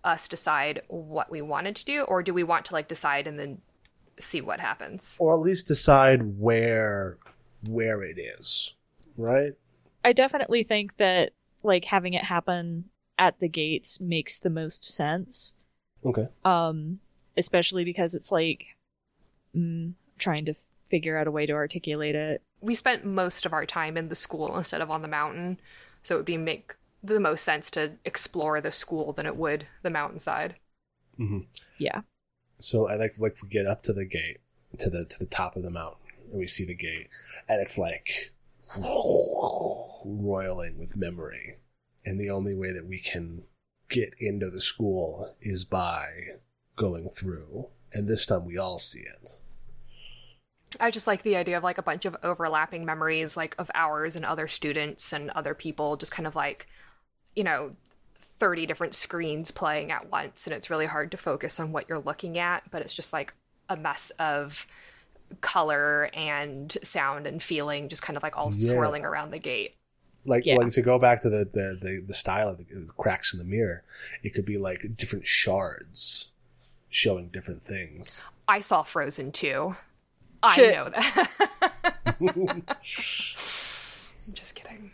[0.04, 3.38] us decide what we wanted to do, or do we want to like decide and
[3.38, 3.62] then
[4.20, 5.16] see what happens?
[5.20, 7.18] or at least decide where
[7.68, 8.74] where it is,
[9.18, 9.54] right?
[10.04, 12.86] I definitely think that like having it happen
[13.20, 15.54] at the gates makes the most sense.
[16.04, 16.28] Okay.
[16.44, 17.00] Um,
[17.38, 18.66] especially because it's like
[19.56, 20.56] mm, trying to
[20.90, 22.42] figure out a way to articulate it.
[22.62, 25.60] We spent most of our time in the school instead of on the mountain,
[26.02, 29.68] so it would be make the most sense to explore the school than it would
[29.84, 30.56] the mountainside.
[31.20, 31.40] Mm-hmm.
[31.78, 32.02] Yeah.
[32.60, 34.40] So I like like we get up to the gate,
[34.80, 36.02] to the to the top of the mountain,
[36.32, 37.10] and we see the gate,
[37.48, 38.34] and it's like
[40.06, 41.58] roiling with memory.
[42.06, 43.44] And the only way that we can
[43.90, 46.10] get into the school is by
[46.76, 47.68] going through.
[47.92, 49.42] And this time we all see it.
[50.80, 54.16] I just like the idea of like a bunch of overlapping memories, like of ours
[54.16, 56.68] and other students and other people, just kind of like,
[57.36, 57.72] you know,
[58.40, 60.46] 30 different screens playing at once.
[60.46, 63.34] And it's really hard to focus on what you're looking at, but it's just like
[63.68, 64.68] a mess of
[65.42, 68.68] color and sound and feeling, just kind of like all Yeah.
[68.74, 69.76] swirling around the gate.
[70.26, 70.56] Like, Yeah.
[70.58, 73.40] like to go back to the the, the, the style of the, the cracks in
[73.40, 73.84] the mirror,
[74.24, 76.32] it could be like different shards
[76.90, 78.24] showing different things.
[78.48, 79.76] I saw Frozen too.
[80.42, 81.94] I know that.
[82.20, 82.64] I'm
[84.34, 84.92] just kidding.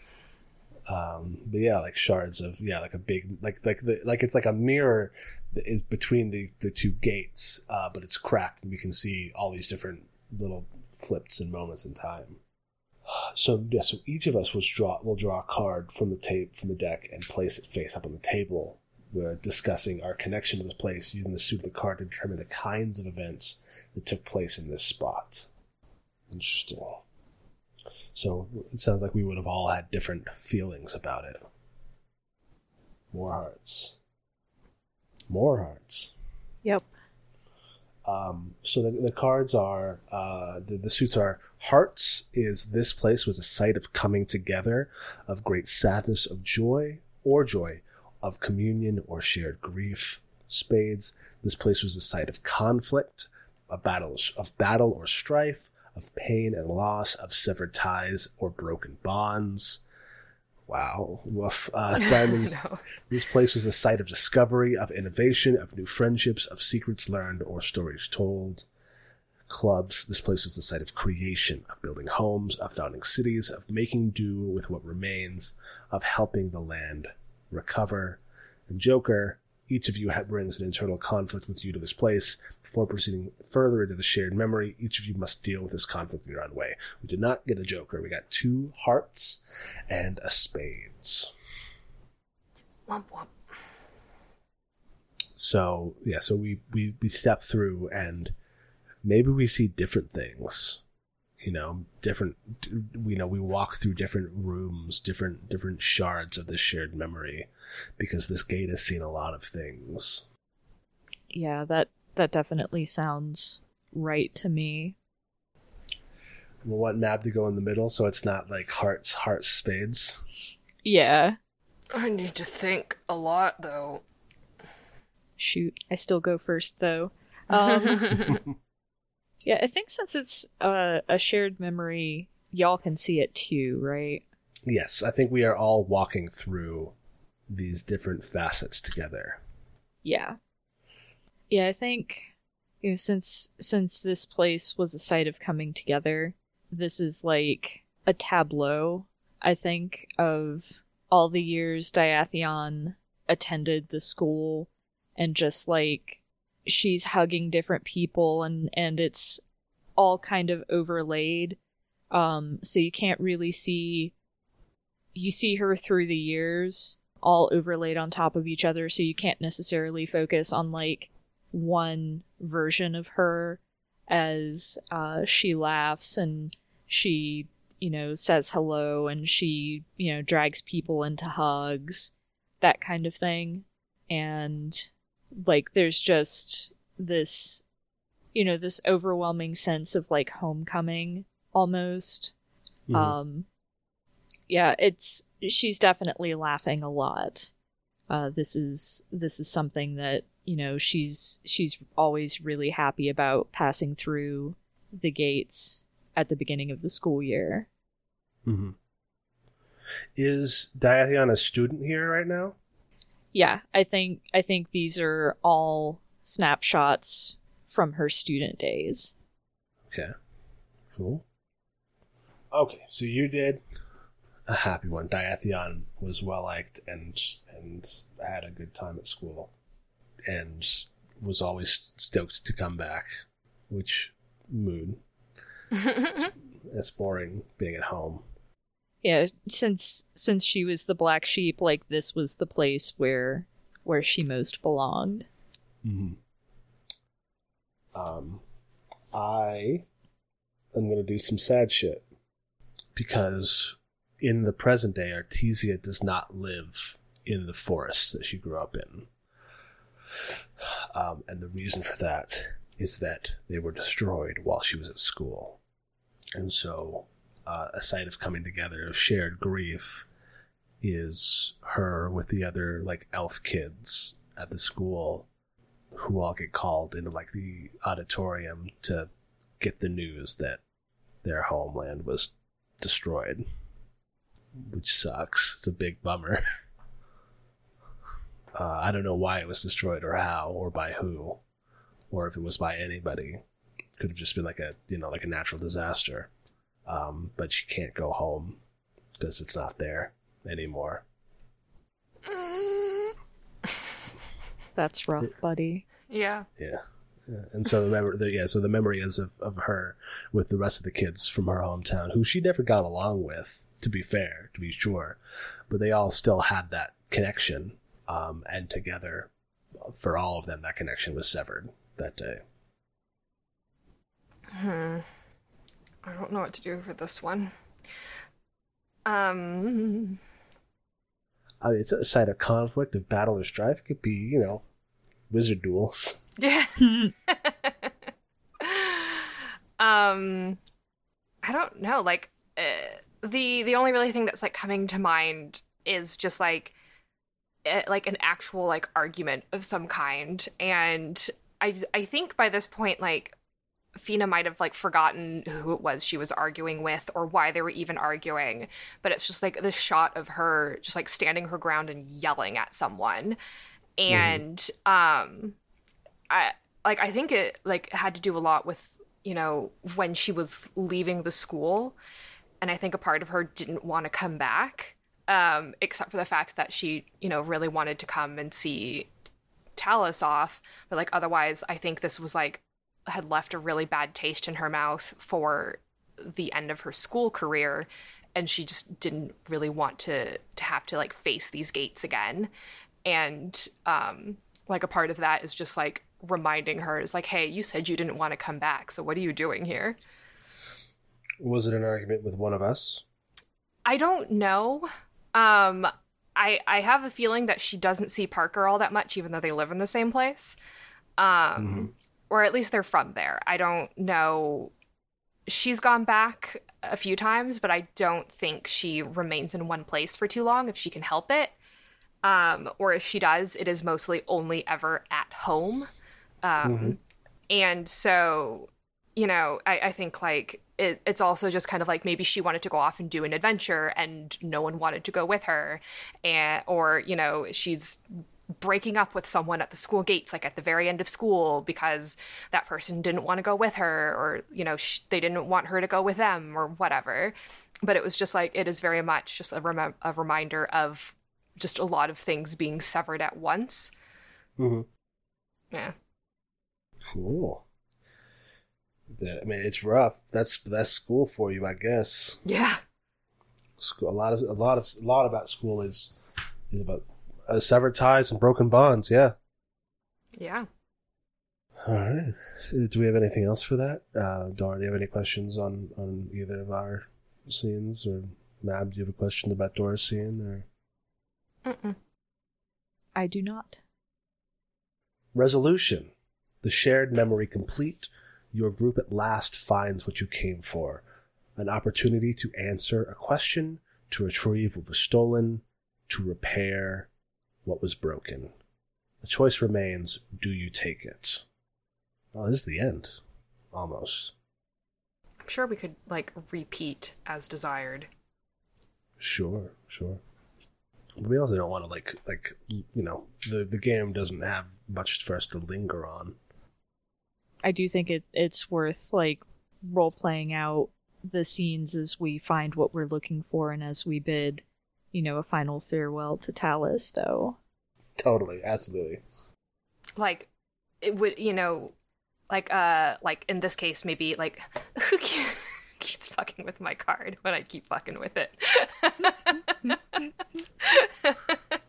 [0.90, 4.36] um but yeah like shards of yeah like a big like like the like it's
[4.36, 5.12] like a mirror
[5.54, 9.32] that is between the the two gates uh but it's cracked and we can see
[9.36, 10.04] all these different
[10.38, 12.36] little flips and moments in time
[13.34, 16.56] so yeah so each of us was draw will draw a card from the tape
[16.56, 18.79] from the deck and place it face up on the table
[19.13, 22.38] we're discussing our connection to this place using the suit of the card to determine
[22.38, 23.58] the kinds of events
[23.94, 25.46] that took place in this spot
[26.32, 26.79] interesting
[28.13, 31.38] so it sounds like we would have all had different feelings about it.
[33.13, 33.98] More hearts.
[35.29, 36.13] More hearts.
[36.63, 36.84] Yep.
[38.08, 41.40] Um, so the, the cards are uh, the, the suits are
[41.70, 44.90] hearts is this place was a site of coming together
[45.28, 47.82] of great sadness of joy or joy
[48.22, 51.13] of communion or shared grief spades
[51.44, 53.28] this place was a site of conflict
[53.70, 58.98] a battle of battle or strife of pain and loss, of severed ties or broken
[59.02, 59.80] bonds.
[60.68, 61.22] Wow.
[61.26, 61.70] Woof.
[61.74, 62.56] Uh, Diamonds.
[62.63, 62.80] No.
[63.10, 67.44] This place was a site of discovery, of innovation, of new friendships, of secrets learned
[67.44, 68.66] or stories told.
[69.48, 70.06] Clubs.
[70.06, 74.12] This place was the site of creation, of building homes, of founding cities, of making
[74.12, 75.54] do with what remains,
[75.91, 77.08] of helping the land
[77.52, 78.19] recover.
[78.67, 82.37] And Joker, each of you brings an internal conflict with you to this place.
[82.62, 86.25] Before proceeding further into the shared memory, each of you must deal with this conflict
[86.25, 86.75] in your own way.
[87.02, 88.02] We did not get a Joker.
[88.02, 89.43] We got two hearts
[89.89, 91.31] and a spades.
[92.87, 93.27] Womp womp.
[95.33, 98.31] So yeah, so we we we step through and
[99.06, 100.81] maybe we see different things.
[101.39, 102.37] You know, different.
[102.71, 107.47] You know, we walk through different rooms, different different shards of this shared memory,
[107.97, 110.25] because this gate has seen a lot of things.
[111.29, 113.62] Yeah, that that definitely sounds
[113.93, 114.95] right to me.
[116.65, 120.23] We want Mab to go in the middle, so it's not like hearts, hearts, spades.
[120.83, 121.35] Yeah.
[121.93, 124.01] I need to think a lot though.
[125.37, 127.12] Shoot, I still go first though.
[127.47, 128.56] Um,
[129.46, 134.23] yeah, I think since it's uh, a shared memory, y'all can see it too, right?
[134.65, 136.91] Yes, I think we are all walking through
[137.48, 139.39] these different facets together.
[140.02, 140.35] Yeah.
[141.50, 142.21] Yeah, I think
[142.81, 146.33] you know, since since this place was a site of coming together,
[146.71, 149.06] this is like a tableau,
[149.41, 150.81] I think, of
[151.12, 152.96] all the years Diathion
[153.29, 154.69] attended the school
[155.15, 156.19] and just like
[156.68, 159.40] she's hugging different people and and it's
[159.96, 161.58] all kind of overlaid.
[162.12, 164.13] Um so you can't really see
[165.13, 168.90] you see her through the years all overlaid on top of each other.
[168.90, 171.10] So you can't necessarily focus on like
[171.52, 173.60] one version of her
[174.08, 176.56] as uh she laughs and
[176.86, 177.48] she
[177.80, 182.12] you know says hello and she you know drags people into hugs
[182.66, 183.63] that kind of thing.
[184.10, 184.76] And
[185.46, 187.63] like there's just this
[188.34, 192.32] you know this overwhelming sense of like homecoming almost
[192.90, 192.96] Mhm.
[192.96, 193.46] um
[194.48, 197.50] yeah it's she's definitely laughing a lot
[198.10, 203.52] uh this is this is something that you know she's she's always really happy about
[203.52, 204.56] passing through
[205.02, 205.84] the gates
[206.15, 207.67] at the beginning of the school year
[208.46, 208.71] mm-hmm.
[210.15, 212.56] Is Diathion a student here right now?
[213.36, 219.13] Yeah i think i think these are all snapshots from her student days
[219.98, 220.12] Okay.
[220.96, 221.25] Cool.
[222.54, 223.62] Okay, so you did
[224.48, 225.08] a happy one.
[225.08, 227.19] Diathion was well liked and
[227.58, 227.86] and
[228.25, 229.52] had a good time at school,
[230.27, 230.65] and
[231.21, 233.06] was always stoked to come back.
[233.69, 234.13] Which
[234.50, 234.98] mood?
[236.73, 238.23] It's boring being at home.
[239.06, 243.47] Yeah since since she was the black sheep like this was the place where
[243.83, 245.25] where she most belonged
[245.85, 246.13] Mm-hmm.
[247.99, 248.39] Um,
[249.13, 249.83] I
[250.75, 252.03] am going to do some sad shit
[252.93, 253.75] because
[254.19, 258.75] in the present day, Artesia does not live in the forest that she grew up
[258.75, 259.08] in.
[260.95, 262.43] Um, and the reason for that
[262.77, 265.60] is that they were destroyed while she was at school.
[266.33, 267.06] And so,
[267.46, 270.06] uh, a site of coming together of shared grief
[270.81, 275.27] is her with the other, like, elf kids at the school
[275.91, 279.10] who all get called into like the auditorium to
[279.60, 280.60] get the news that
[281.23, 282.31] their homeland was
[282.81, 283.46] destroyed
[284.71, 285.56] which sucks.
[285.58, 286.43] It's a big bummer.
[288.58, 291.39] Uh, i don't know why it was destroyed or how or by who
[292.10, 293.41] or if it was by anybody.
[294.00, 296.29] Could have just been like a you know like a natural disaster
[296.88, 298.58] um, but she can't go home
[299.13, 300.13] because it's not there
[300.50, 301.06] anymore
[304.75, 306.44] that's rough buddy yeah.
[306.60, 306.77] Yeah.
[307.27, 307.46] Yeah.
[307.54, 309.96] And so the memory, the, yeah, so the memory is of, of her
[310.31, 313.65] with the rest of the kids from her hometown, who she never got along with,
[313.81, 315.17] to be fair, to be sure,
[315.67, 317.73] but they all still had that connection,
[318.08, 319.31] um, and together,
[319.94, 322.40] for all of them, that connection was severed that day.
[324.44, 325.00] Hmm.
[326.06, 327.51] I don't know what to do for this one.
[329.06, 330.19] Um.
[331.62, 333.79] I mean, it's a side of conflict, of battle or strife.
[333.79, 334.62] It could be, you know,
[335.31, 336.21] wizard duels.
[336.37, 336.65] Yeah.
[339.79, 340.58] um.
[341.43, 342.01] I don't know.
[342.01, 346.73] Like, uh, the the only really thing that's like coming to mind is just like,
[347.65, 351.29] uh, like an actual like argument of some kind, and
[351.62, 353.35] I I think by this point like
[353.98, 357.62] Fina might have like forgotten who it was she was arguing with or why they
[357.62, 358.67] were even arguing,
[359.02, 362.58] but it's just like the shot of her just like standing her ground and yelling
[362.58, 363.37] at someone.
[363.98, 365.54] And um
[366.29, 366.52] I
[366.83, 368.89] like I think it like had to do a lot with,
[369.23, 371.96] you know, when she was leaving the school
[372.62, 374.96] and I think a part of her didn't want to come back
[375.27, 379.08] um except for the fact that she, you know, really wanted to come and see
[379.77, 382.62] Talus off, but like otherwise I think this was like
[383.08, 385.77] had left a really bad taste in her mouth for
[386.35, 387.87] the end of her school career
[388.33, 392.47] and she just didn't really want to to have to like face these gates again
[393.06, 394.37] and um
[394.67, 397.87] like a part of that is just like reminding her is like hey you said
[397.87, 399.95] you didn't want to come back so what are you doing here
[401.39, 403.03] Was it an argument with one of us?
[403.85, 404.87] i don't know
[405.35, 405.85] um
[406.35, 409.39] i i have a feeling that she doesn't see parker all that much even though
[409.39, 410.56] they live in the same place
[411.17, 411.25] um
[411.67, 411.89] Mhm.
[412.30, 413.40] Or at least they're from there.
[413.48, 414.71] I don't know.
[415.48, 420.15] She's gone back a few times, but I don't think she remains in one place
[420.15, 421.52] for too long if she can help it.
[422.23, 425.88] Um, or if she does, it is mostly only ever at home.
[426.44, 426.98] Um, Mhm.
[427.50, 428.69] And so,
[429.15, 432.42] you know, I, I think like it, it's also just kind of like maybe she
[432.42, 435.44] wanted to go off and do an adventure and no one wanted to go with
[435.46, 435.82] her.
[436.23, 438.00] And, or, you know, she's
[438.60, 441.62] breaking up with someone at the school gates like at the very end of school
[441.62, 442.15] because
[442.52, 445.67] that person didn't want to go with her or you know sh- they didn't want
[445.67, 447.33] her to go with them or whatever
[447.81, 451.15] but it was just like it is very much just a, rem- a reminder of
[451.58, 453.91] just a lot of things being severed at once
[454.60, 454.81] Mm-hmm.
[455.71, 455.91] yeah
[457.13, 457.65] Cool.
[459.21, 460.21] I mean, it's rough.
[460.31, 462.39] That's that's school for you, I guess.
[462.46, 462.77] yeah
[463.79, 466.13] School, a lot of a lot of a lot about school is
[466.71, 467.04] is about
[467.48, 469.10] uh, severed ties and broken bonds.
[469.12, 469.33] Yeah.
[470.31, 470.65] yeah
[471.87, 472.33] All right.
[472.89, 474.02] Do we have anything else for that?
[474.15, 477.08] Uh, Dara, do you have any questions on on either of our
[477.50, 478.23] scenes, or
[478.63, 478.91] Mab?
[478.91, 480.41] Do you have a question about Dora's scene?
[481.65, 481.96] Or Mm-mm.
[483.15, 483.77] I do not.
[485.33, 486.12] resolution?
[486.62, 488.08] The shared memory complete.
[488.52, 491.04] Your group at last finds what you came for:
[491.58, 493.79] an opportunity to answer a question,
[494.12, 495.62] to retrieve what was stolen,
[496.10, 497.10] to repair
[497.66, 498.50] what was broken.
[499.22, 501.44] The choice remains: Do you take it?
[502.34, 503.10] Oh, this is the end,
[503.74, 504.34] almost.
[505.40, 508.08] i'm sure we could like repeat as desired
[509.18, 510.20] Sure, sure.
[511.16, 515.24] We also don't want to like like you know the the game doesn't have much
[515.24, 516.36] for us to linger on.
[517.63, 519.40] I do think it it's worth like
[519.92, 520.90] role playing out
[521.24, 524.62] the scenes as we find what we're looking for and as we bid,
[525.16, 527.56] you know, a final farewell to Talus though.
[528.18, 529.20] Totally, absolutely.
[530.18, 530.50] like
[531.02, 531.92] it would you know
[532.52, 534.60] like uh like in this case maybe like
[535.10, 535.18] who
[536.00, 538.52] keeps fucking with my card when i keep fucking with it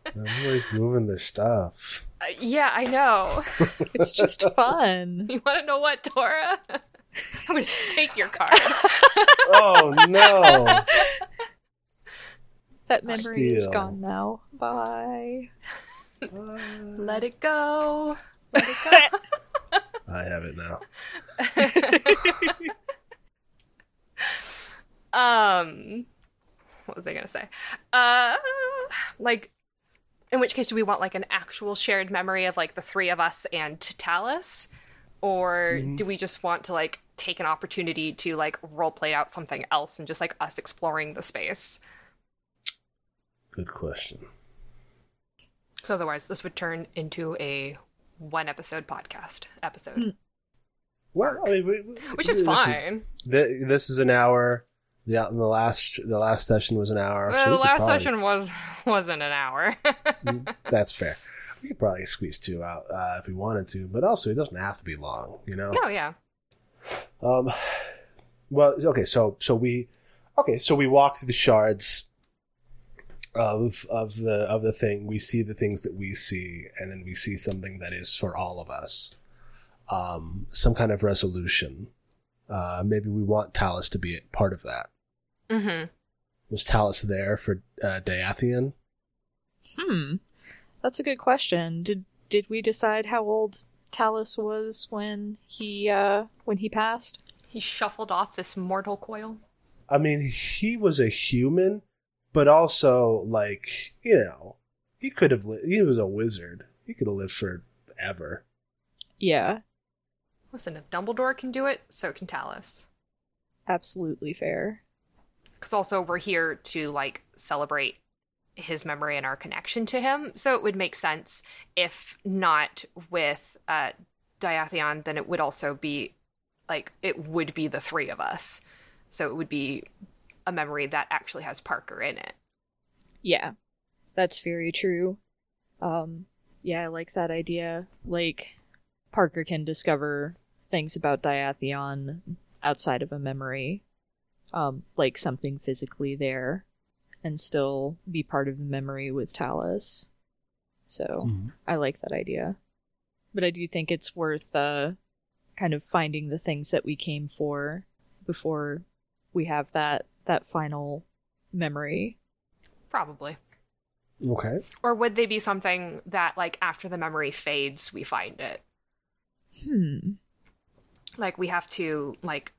[0.07, 2.05] Everybody's moving their stuff.
[2.21, 3.43] Uh, yeah i know
[3.93, 5.27] It's just fun.
[5.29, 6.59] you want to know what dora
[7.47, 8.49] i'm gonna take your card
[9.49, 10.81] Oh no!
[12.87, 14.41] That memory is gone now.
[14.53, 15.49] Bye.
[16.21, 18.17] let it go
[18.53, 19.79] let it go
[20.09, 20.79] I have it now.
[25.13, 26.05] um
[26.85, 27.47] what was i gonna say
[27.93, 28.35] uh
[29.19, 29.51] like
[30.31, 33.09] in which case do we want like an actual shared memory of like the three
[33.09, 34.67] of us and talus
[35.21, 35.97] or Mhm.
[35.97, 39.65] do we just want to like take an opportunity to like role play out something
[39.71, 41.79] else and just like us exploring the space
[43.57, 44.19] Good question.
[45.75, 47.77] because otherwise this would turn into a
[48.19, 50.09] one episode podcast episode Hmm.
[51.13, 54.65] Well, I mean, we, we- which is this fine thi- this is an hour.
[55.05, 57.29] Yeah, the last the last session was an hour.
[57.31, 58.47] well, so the last probably- session was
[58.85, 59.75] wasn't an hour
[60.69, 61.17] That's fair.
[61.63, 64.55] We could probably squeeze two out uh, if we wanted to, but also it doesn't
[64.57, 65.71] have to be long, you know.
[65.71, 66.13] no yeah
[67.23, 67.49] Um,
[68.51, 69.87] well, okay, so so we,
[70.37, 72.06] okay, so we walk through the shards
[73.37, 75.07] of of the of the thing.
[75.07, 78.35] We see the things that we see, and then we see something that is for
[78.35, 79.13] all of us.
[79.89, 81.87] Um, some kind of resolution.
[82.49, 84.89] Uh, maybe we want Talus to be a part of that.
[85.49, 85.85] mm-hmm
[86.49, 88.73] Was Talus there for uh, Diathion?
[89.77, 90.15] Hmm.
[90.81, 91.83] That's a good question.
[91.83, 97.19] Did did we decide how old Talus was when he uh when he passed?
[97.47, 99.37] He shuffled off this mortal coil.
[99.89, 101.81] I mean, he was a human,
[102.37, 104.57] but also like you know,
[104.99, 105.43] he could have.
[105.43, 106.65] Li- he was a wizard.
[106.85, 108.43] He could have lived forever.
[109.19, 109.61] Yeah.
[110.53, 112.85] Listen, if Dumbledore can do it, so can Talus.
[113.67, 114.83] Absolutely fair.
[115.55, 117.95] Because also we're here to like celebrate
[118.53, 120.31] his memory and our connection to him.
[120.35, 121.41] So it would make sense
[121.75, 123.93] if not with uh,
[124.39, 126.13] Diathion, then it would also be
[126.69, 128.61] like it would be the three of us.
[129.09, 129.85] So it would be
[130.47, 132.33] a memory that actually has Parker in it.
[133.21, 133.53] Yeah,
[134.15, 135.17] that's very true.
[135.81, 136.27] Um,
[136.63, 137.87] yeah, I like that idea.
[138.05, 138.57] Like,
[139.11, 140.35] Parker can discover
[140.71, 142.21] things about Diathion
[142.63, 143.83] outside of a memory,
[144.53, 146.65] um, like something physically there,
[147.23, 150.09] and still be part of the memory with Talus.
[150.87, 151.53] So Mhm.
[151.67, 152.57] I like that idea.
[153.33, 154.93] But I do think it's worth uh,
[155.57, 157.85] kind of finding the things that we came for
[158.25, 158.83] before
[159.33, 161.05] we have that that final
[161.51, 162.17] memory.
[162.89, 163.37] Probably.
[164.25, 164.59] Okay.
[164.81, 168.63] Or would they be something that like after the memory fades, we find it?
[169.63, 170.11] Hmm.
[171.17, 172.53] Like we have to like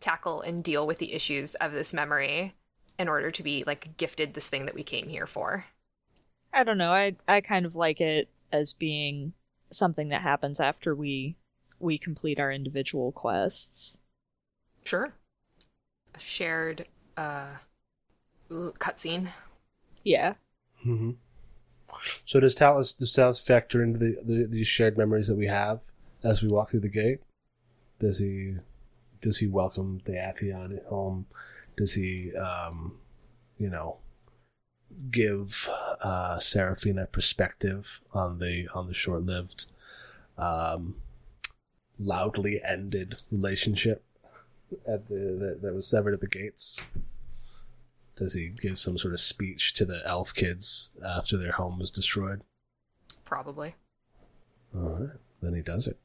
[0.00, 2.54] tackle and deal with the issues of this memory
[2.98, 5.66] in order to be like gifted this thing that we came here for.
[6.52, 6.92] I don't know.
[6.92, 9.32] I I kind of like it as being
[9.70, 11.36] something that happens after we
[11.78, 13.98] we complete our individual quests.
[14.84, 15.12] Sure.
[16.14, 16.86] A shared
[17.20, 17.46] uh
[18.50, 19.28] cutscene.
[20.04, 20.34] Yeah.
[20.82, 21.12] hmm
[22.24, 25.82] So does Talus does Talus factor into the, the these shared memories that we have
[26.24, 27.20] as we walk through the gate?
[27.98, 28.56] Does he
[29.20, 31.26] does he welcome Diathion at home?
[31.76, 32.98] Does he um
[33.58, 33.98] you know
[35.10, 35.68] give
[36.02, 39.66] uh Seraphina perspective on the on the short lived
[40.38, 40.96] um
[41.98, 44.02] loudly ended relationship
[44.86, 46.80] at the that, that was severed at the gates?
[48.16, 51.90] Does he give some sort of speech to the elf kids after their home was
[51.90, 52.42] destroyed?
[53.24, 53.74] Probably.
[54.74, 55.98] All right, then he does it.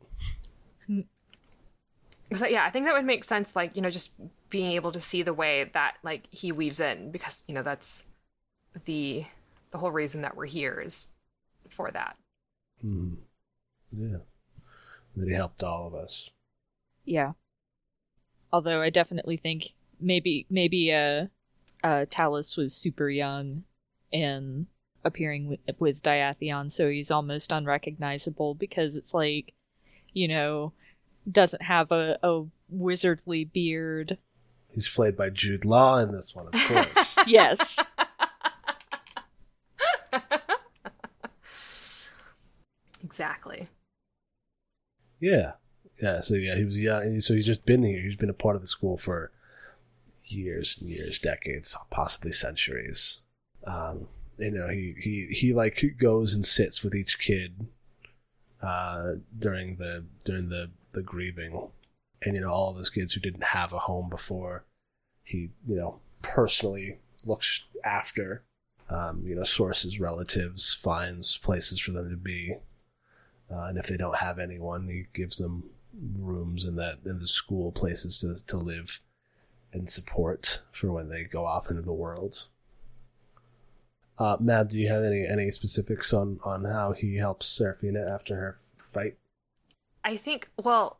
[2.35, 3.55] So yeah, I think that would make sense.
[3.55, 4.13] Like you know, just
[4.49, 8.03] being able to see the way that like he weaves in, because you know that's
[8.85, 9.25] the
[9.71, 11.07] the whole reason that we're here is
[11.69, 12.17] for that.
[12.81, 13.15] Hmm.
[13.91, 14.17] Yeah,
[15.15, 16.31] that he helped all of us.
[17.05, 17.33] Yeah.
[18.55, 21.25] Although I definitely think maybe maybe uh
[21.83, 23.65] uh Talus was super young
[24.13, 24.67] and
[25.03, 29.51] appearing with, with Diathion, so he's almost unrecognizable because it's like,
[30.13, 30.71] you know,
[31.29, 34.17] doesn't have a, a wizardly beard.
[34.69, 37.17] He's played by Jude Law in this one, of course.
[37.27, 37.85] Yes.
[43.03, 43.67] exactly.
[45.19, 45.51] yeah,
[46.01, 46.21] yeah.
[46.21, 47.21] So yeah, he was young.
[47.21, 48.01] So he's just been here.
[48.01, 49.31] He's been a part of the school for
[50.25, 53.21] years and years, decades, possibly centuries.
[53.65, 57.67] Um, you know, he he he like goes and sits with each kid
[58.61, 61.69] uh, during the during the the grieving,
[62.21, 64.65] and you know all of those kids who didn't have a home before,
[65.23, 68.43] he you know personally looks after,
[68.89, 72.55] um, you know sources, relatives, finds places for them to be,
[73.49, 75.63] uh, and if they don't have anyone, he gives them
[76.19, 79.01] rooms in that in the school, places to to live
[79.73, 82.47] and support for when they go off into the world.
[84.17, 88.35] Uh, Mab, do you have any any specifics on on how he helps Seraphina after
[88.35, 89.17] her fight?
[90.05, 90.99] I think, well,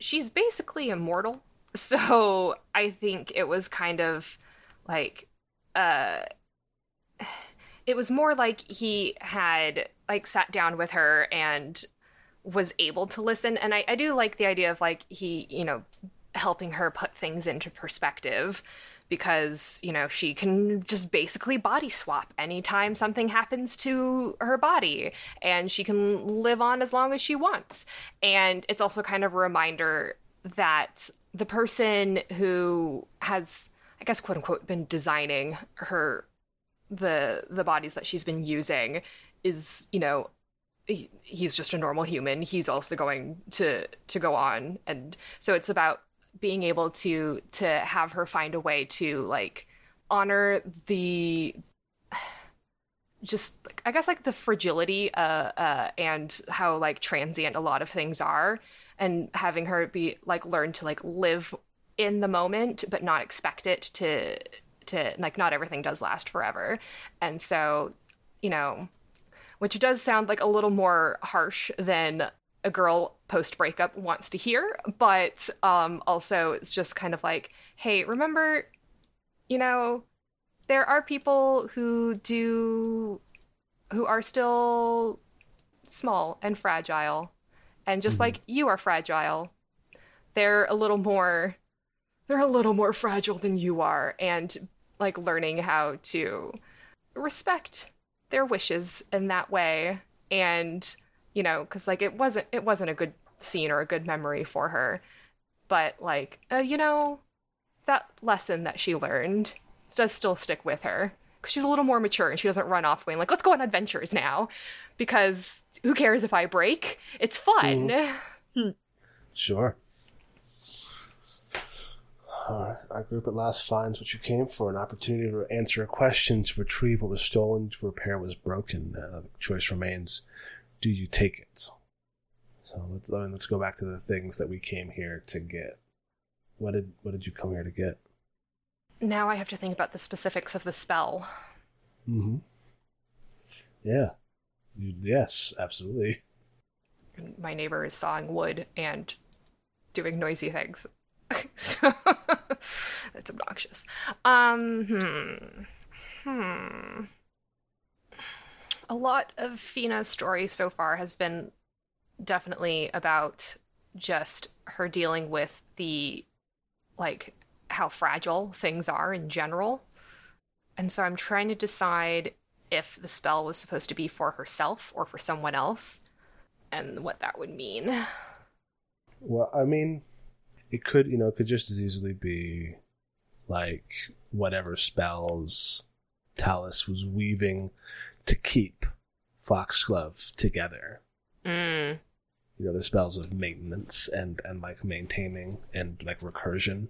[0.00, 1.42] she's basically immortal.
[1.76, 4.38] So I think it was kind of
[4.86, 5.26] like,
[5.74, 6.20] uh,
[7.86, 11.84] it was more like he had like sat down with her and
[12.44, 13.56] was able to listen.
[13.56, 15.82] And I, I do like the idea of like he, you know,
[16.34, 18.62] helping her put things into perspective
[19.08, 25.12] because you know she can just basically body swap anytime something happens to her body
[25.42, 27.86] and she can live on as long as she wants
[28.22, 30.16] and it's also kind of a reminder
[30.56, 33.70] that the person who has
[34.00, 36.24] i guess quote unquote been designing her
[36.90, 39.02] the the bodies that she's been using
[39.42, 40.30] is you know
[40.86, 42.42] he, he's just a normal human.
[42.42, 44.78] He's also going to to go on.
[44.86, 46.02] And so it's about
[46.40, 49.66] being able to to have her find a way to like
[50.10, 51.54] honor the
[53.22, 53.56] just
[53.86, 58.20] I guess like the fragility uh uh and how like transient a lot of things
[58.20, 58.60] are.
[58.98, 61.54] And having her be like learn to like live
[61.96, 64.38] in the moment but not expect it to
[64.86, 66.78] to like not everything does last forever.
[67.20, 67.94] And so,
[68.42, 68.88] you know,
[69.58, 72.30] which does sound like a little more harsh than
[72.64, 77.50] a girl post breakup wants to hear, but um, also it's just kind of like,
[77.76, 78.66] hey, remember,
[79.48, 80.04] you know,
[80.68, 83.20] there are people who do,
[83.92, 85.20] who are still
[85.88, 87.32] small and fragile,
[87.86, 88.20] And just Mhm.
[88.20, 89.52] like you are fragile,
[90.34, 91.56] they're a little more
[92.28, 96.52] they're a little more fragile than you are and like learning how to
[97.14, 97.88] respect
[98.30, 100.00] their wishes in that way.
[100.30, 100.94] And
[101.34, 104.44] you know cuz like it wasn't it wasn't a good scene or a good memory
[104.44, 105.02] for her.
[105.68, 107.20] But like uh, you know
[107.86, 109.54] that lesson that she learned
[109.94, 111.14] does still stick with her.
[111.40, 113.52] Because she's a little more mature and she doesn't run off going like let's go
[113.52, 114.48] on adventures now.
[114.96, 116.98] Because who cares if i break?
[117.20, 117.92] It's fun.
[119.32, 119.76] Sure.
[122.48, 126.42] Our group at last finds what you came for an opportunity to answer a question,
[126.44, 128.94] to retrieve what was stolen, to repair what was broken.
[128.96, 130.22] Uh, the choice remains
[130.80, 131.70] do you take it?
[132.64, 135.40] So let's, I mean, let's go back to the things that we came here to
[135.40, 135.78] get.
[136.58, 137.98] What did what did you come here to get?
[139.00, 141.26] now i have to think about the specifics of the spell
[142.08, 142.36] Mm-hmm.
[143.82, 144.10] Yeah.
[144.76, 146.22] You, yes, absolutely.
[147.40, 149.14] my neighbor is sawing wood and
[149.92, 150.86] doing noisy things.
[153.14, 153.84] it's obnoxious.
[154.24, 155.62] Um, hmm.
[156.24, 157.04] Hmm.
[158.88, 161.50] A lot of Fina's story so far has been
[162.22, 163.56] definitely about
[163.96, 166.24] just her dealing with the
[166.98, 167.34] like
[167.68, 169.82] how fragile things are in general.
[170.76, 172.32] And so I'm trying to decide
[172.70, 176.00] if the spell was supposed to be for herself or for someone else
[176.72, 178.06] and what that would mean.
[179.20, 180.02] Well, I mean,
[180.74, 182.74] it could, you know, it could just as easily be
[183.46, 183.84] like
[184.32, 185.84] whatever spells
[186.36, 187.70] Talus was weaving
[188.26, 188.84] to keep
[189.38, 191.00] Foxglove together.
[191.46, 192.00] Mm.
[192.58, 196.88] You know, the spells of maintenance and and like maintaining and like recursion.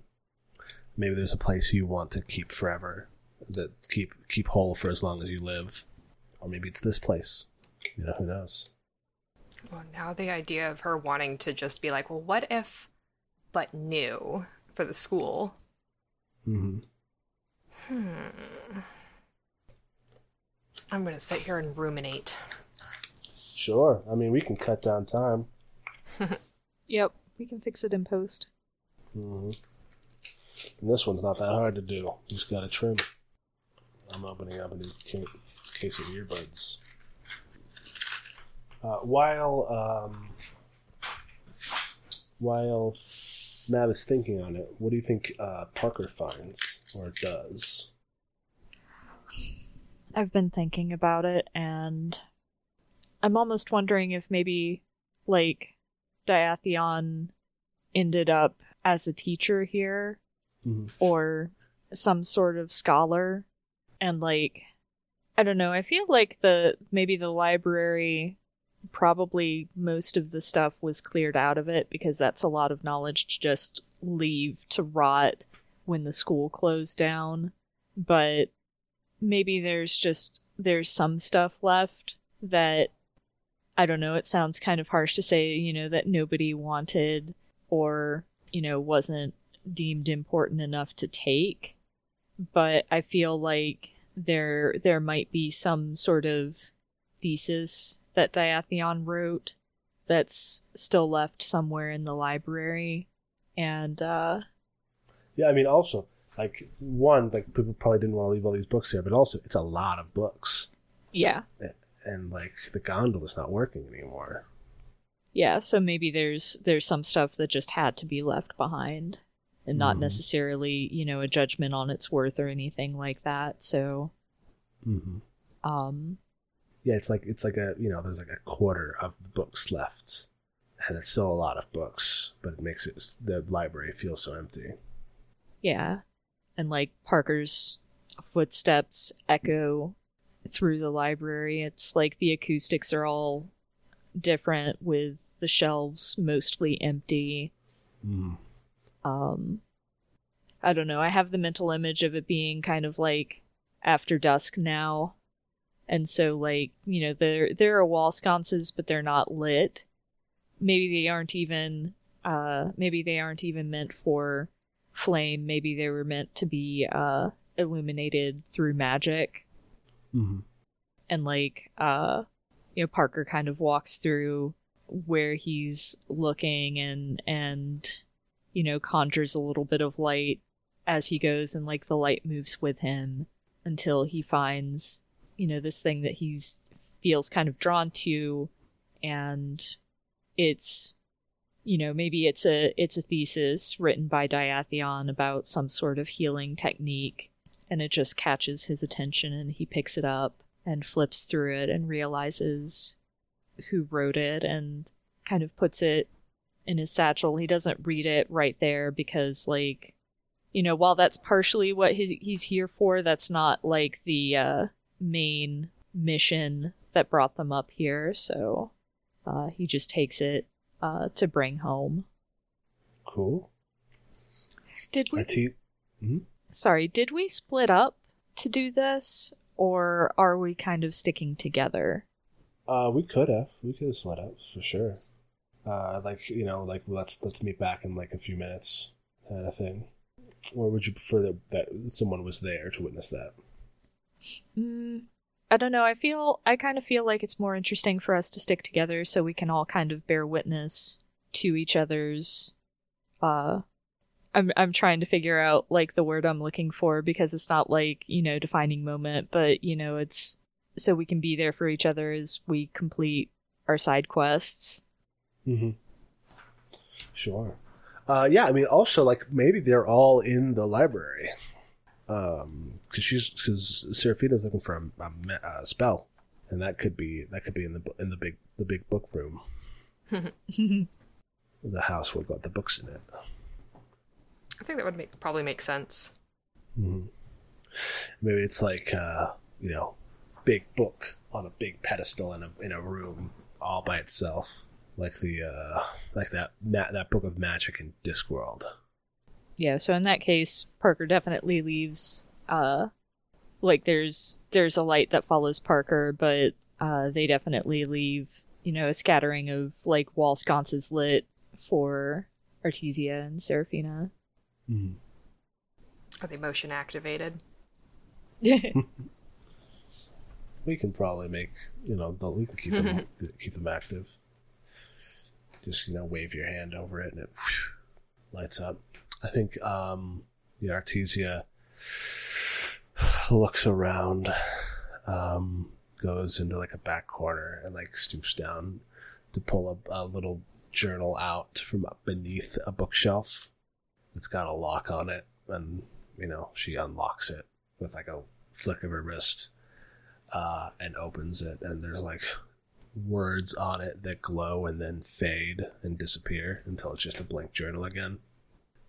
[0.97, 3.09] Maybe there's a place you want to keep forever
[3.51, 5.85] that keep keep whole for as long as you live,
[6.41, 7.47] or maybe it's this place.
[7.99, 8.71] You know, who knows?
[9.71, 12.89] Well, now the idea of her wanting to just be like, well, what if,
[13.55, 14.45] but new
[14.75, 15.57] for the school?
[16.47, 16.79] hmm
[17.89, 18.31] Hmm.
[20.91, 22.35] I'm gonna sit here and ruminate.
[23.35, 24.03] Sure.
[24.11, 25.47] I mean, we can cut down time.
[26.87, 28.47] Yep, we can fix it in post.
[29.13, 29.51] hmm
[30.81, 31.95] And this one's not that hard to do.
[31.95, 32.97] You just gotta trim.
[34.15, 34.91] I'm opening up a new
[35.75, 36.79] case of earbuds.
[38.83, 39.67] Uh, while
[40.13, 40.29] um,
[42.39, 42.95] while
[43.69, 47.93] Mab is thinking on it, what do you think uh, Parker finds or does?
[50.15, 52.19] I've been thinking about it, and
[53.23, 54.83] I'm almost wondering if maybe,
[55.27, 55.75] like,
[56.29, 57.29] Diathion
[57.95, 60.19] ended up as a teacher here,
[60.67, 60.95] Mhm.
[60.99, 61.51] or
[61.93, 63.45] some sort of scholar,
[64.01, 64.63] and like,
[65.37, 65.73] I don't know.
[65.73, 68.39] I feel like the maybe the library,
[68.93, 72.85] probably most of the stuff was cleared out of it because that's a lot of
[72.85, 75.45] knowledge to just leave to rot
[75.85, 77.53] when the school closed down,
[77.97, 78.47] but
[79.21, 82.89] maybe there's just there's some stuff left that
[83.77, 87.35] I don't know, it sounds kind of harsh to say, you know, that nobody wanted
[87.71, 89.35] or, you know, wasn't
[89.73, 91.75] deemed important enough to take.
[92.53, 96.71] But I feel like there there might be some sort of
[97.21, 99.53] thesis that Diathion wrote
[100.07, 103.09] that's still left somewhere in the library.
[103.57, 104.43] And uh
[105.37, 106.07] Yeah, I mean, also
[106.39, 109.39] like one, like people probably didn't want to leave all these books here, but also
[109.45, 110.69] it's a lot of books,
[111.13, 111.43] yeah.
[112.05, 114.47] and like the gondola's not working anymore.
[115.35, 119.19] Yeah, so maybe there's there's some stuff that just had to be left behind
[119.67, 120.01] and not Mhm.
[120.01, 123.63] necessarily, you know, a judgment on its worth or anything like that.
[123.63, 124.13] So,
[124.87, 125.19] Mm-hmm.
[125.65, 126.19] um
[126.85, 129.73] Yeah, it's like it's like a you know there's like a quarter of the books
[129.73, 130.29] left,
[130.87, 134.35] and it's still a lot of books, but it makes it the library feel so
[134.35, 134.75] empty.
[135.63, 136.01] yeah.
[136.57, 137.79] And like Parker's
[138.23, 139.95] footsteps echo
[140.51, 141.63] through the library.
[141.63, 143.49] It's like the acoustics are all
[144.21, 147.53] different with the shelves mostly empty.
[148.07, 148.37] Mm.
[149.05, 149.61] um
[150.63, 153.41] i don't know i have the mental image of it being kind of like
[153.83, 155.15] after dusk now
[155.89, 159.85] and so like you know there there are wall sconces but they're not lit.
[160.61, 164.49] Maybe they aren't even uh maybe they aren't even meant for
[164.93, 165.47] flame.
[165.47, 169.47] Maybe they were meant to be uh illuminated through magic.
[170.15, 170.41] Mm-hmm.
[171.11, 172.23] and like uh
[172.75, 174.55] you know Parker kind of walks through
[174.87, 178.03] where he's looking and and
[178.53, 180.41] you know conjures a little bit of light
[180.87, 183.27] as he goes and like the light moves with him
[183.65, 185.01] until he finds
[185.37, 186.59] you know this thing that he's
[187.03, 188.49] feels kind of drawn to
[189.03, 189.77] and
[190.37, 190.95] it's
[191.65, 196.09] you know maybe it's a it's a thesis written by Diathion about some sort of
[196.09, 197.31] healing technique
[197.71, 201.69] and it just catches his attention and he picks it up and flips through it
[201.69, 202.97] and realizes
[203.71, 204.91] who wrote it and
[205.25, 206.09] kind of puts it
[206.67, 207.37] in his satchel.
[207.37, 209.95] He doesn't read it right there because like
[210.53, 214.67] you know, while that's partially what he's he's here for, that's not like the uh
[215.01, 218.71] main mission that brought them up here, so
[219.27, 220.47] uh he just takes it
[220.83, 222.05] uh to bring home.
[223.05, 223.51] Cool.
[224.93, 225.55] Did we te-
[226.53, 227.97] Sorry, did we split up
[228.37, 232.07] to do this or are we kind of sticking together?
[232.67, 233.51] uh, we could have.
[233.63, 234.95] We could have split up for sure.
[235.67, 238.93] Uh, like you know, like let's let's meet back in like a few minutes,
[239.29, 239.85] kind of thing.
[240.55, 243.35] Or would you prefer that that someone was there to witness that?
[244.57, 245.03] Mm,
[245.51, 245.85] I don't know.
[245.85, 249.05] I feel I kind of feel like it's more interesting for us to stick together
[249.05, 250.99] so we can all kind of bear witness
[251.35, 252.55] to each other's
[253.21, 253.61] uh
[254.35, 257.71] I'm I'm trying to figure out like the word I'm looking for because it's not
[257.71, 260.39] like, you know, defining moment, but you know, it's
[260.77, 263.31] so we can be there for each other as we complete
[263.69, 264.83] our side quests.
[265.47, 265.71] Mm-hmm.
[267.13, 267.55] Sure.
[268.09, 271.31] Uh, yeah, I mean, also like maybe they're all in the library,
[272.09, 276.09] um, because she's because Seraphina's looking for a, a, a spell,
[276.51, 279.09] and that could be that could be in the in the big the big book
[279.13, 279.41] room,
[280.11, 283.01] the house with got the books in it.
[284.61, 286.13] I think that would make probably make sense.
[286.77, 287.03] hmm
[288.23, 289.95] Maybe it's like uh, you know,
[290.45, 293.31] big book on a big pedestal in a in a room
[293.61, 295.83] all by itself, like the uh,
[296.15, 298.65] like that that book of magic in Discworld.
[299.57, 302.89] Yeah, so in that case, Parker definitely leaves uh
[303.63, 308.89] like there's there's a light that follows Parker, but uh they definitely leave, you know,
[308.89, 311.27] a scattering of like wall sconces lit
[311.57, 312.27] for
[312.65, 314.11] Artesia and Seraphina.
[314.71, 314.95] Mm-hmm.
[316.23, 317.39] Are they motion activated?
[320.67, 321.51] We can probably make
[321.87, 323.07] you know the, we can keep them
[323.41, 324.11] keep them active.
[325.65, 328.81] Just you know wave your hand over it and it whew, lights up.
[329.25, 330.25] I think um,
[330.61, 331.45] the Artesia
[333.31, 334.33] looks around,
[335.07, 335.71] um,
[336.03, 338.81] goes into like a back corner and like stoops down
[339.33, 343.51] to pull a, a little journal out from beneath a bookshelf.
[344.15, 345.83] It's got a lock on it, and
[346.19, 347.47] you know she unlocks it
[347.81, 349.49] with like a flick of her wrist
[350.35, 352.23] uh, and opens it, and there's like
[353.07, 357.53] words on it that glow and then fade and disappear until it's just a blank
[357.53, 358.19] journal again.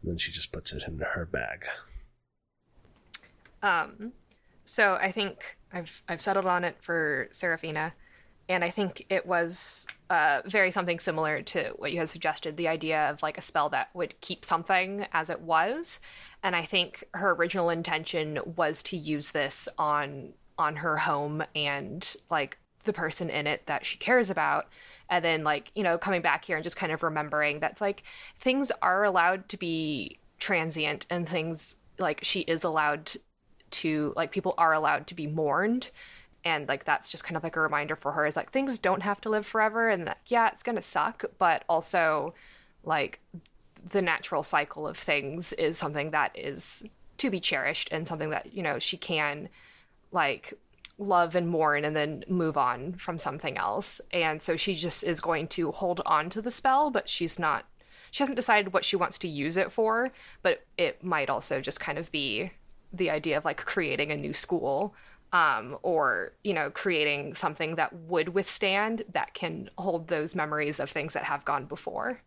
[0.06, 1.66] And then she just puts it in her bag.
[3.64, 4.14] Um,
[4.64, 7.92] so I think I've I've settled on it for Seraphina,
[8.48, 12.56] and I think it was uh, very something similar to what you had suggested.
[12.56, 16.00] The idea of like a spell that would keep something as it was,
[16.44, 22.16] and I think her original intention was to use this on on her home and
[22.30, 24.68] like the person in it that she cares about.
[25.10, 28.04] And then like you know coming back here and just kind of remembering that like
[28.40, 33.12] things are allowed to be transient and things like she is allowed
[33.72, 35.92] to like people are allowed to be mourned.
[36.44, 39.02] And like that's just kind of like a reminder for her is like things don't
[39.02, 42.36] have to live forever and that yeah it's gonna suck but also
[42.84, 43.20] like
[43.90, 46.84] the natural cycle of things is something that is
[47.18, 49.50] to be cherished and something that you know she can
[50.12, 50.54] like
[50.98, 54.00] love and mourn and then move on from something else.
[54.12, 57.66] And so she just is going to hold on to the spell but she's not
[58.12, 60.10] she hasn't decided what she wants to use it for
[60.42, 62.52] but it might also just kind of be
[62.94, 64.96] the idea of like creating a new school
[65.34, 70.90] um, or you know creating something that would withstand that can hold those memories of
[70.90, 72.20] things that have gone before.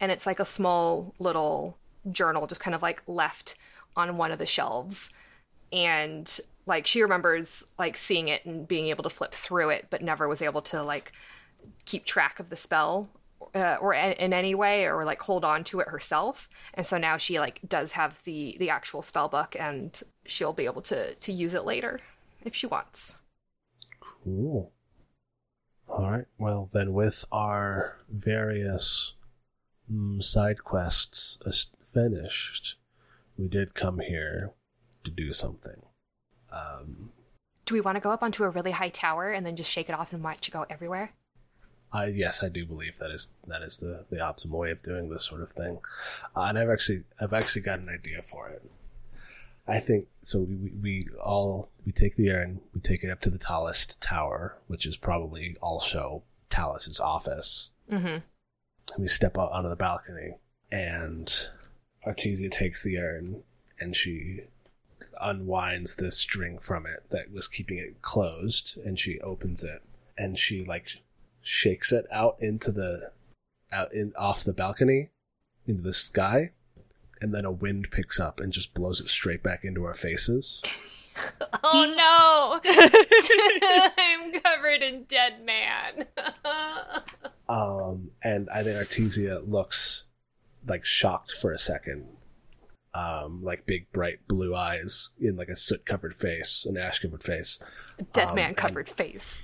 [0.00, 1.76] And it's like a small little
[2.12, 3.56] journal just kind of like left
[3.96, 5.10] on one of the shelves.
[5.72, 10.02] And like she remembers like seeing it and being able to flip through it but
[10.02, 11.12] never was able to like
[11.84, 13.08] keep track of the spell
[13.54, 16.98] uh, or in, in any way or like hold on to it herself and so
[16.98, 21.14] now she like does have the the actual spell book and she'll be able to
[21.16, 22.00] to use it later
[22.44, 23.16] if she wants
[24.26, 24.72] Cool.
[25.88, 26.26] All right.
[26.38, 29.14] Well, then, with our various
[29.90, 31.38] mm, side quests
[31.84, 32.76] finished,
[33.36, 34.52] we did come here
[35.04, 35.82] to do something.
[36.56, 37.10] Um,
[37.64, 39.88] do we want to go up onto a really high tower and then just shake
[39.88, 41.12] it off and watch it go everywhere
[41.92, 45.08] I yes, I do believe that is that is the the optimal way of doing
[45.08, 45.78] this sort of thing,
[46.34, 48.62] uh, and I've actually I've actually got an idea for it.
[49.68, 50.40] I think so.
[50.42, 54.58] We, we, all we take the urn, we take it up to the tallest tower,
[54.68, 58.18] which is probably also Talus's office, mm-hmm
[58.94, 60.38] And we step out onto the balcony,
[60.70, 61.32] and
[62.06, 63.42] Artesia takes the urn
[63.78, 64.42] and she
[65.20, 69.82] unwinds the string from it that was keeping it closed, and she opens it,
[70.16, 71.02] and she like
[71.40, 73.12] shakes it out into the
[73.72, 75.10] out in off the balcony
[75.66, 76.52] into the sky,
[77.20, 80.62] and then a wind picks up and just blows it straight back into our faces.
[81.64, 82.60] Oh no!
[83.98, 86.04] I'm covered in dead man.
[87.48, 90.04] Um, and I think Artesia looks
[90.66, 92.15] like shocked for a second.
[92.96, 97.22] Um, like big bright blue eyes in like a soot covered face, an ash covered
[97.22, 97.58] face.
[97.98, 99.38] A dead Um, man and- covered face.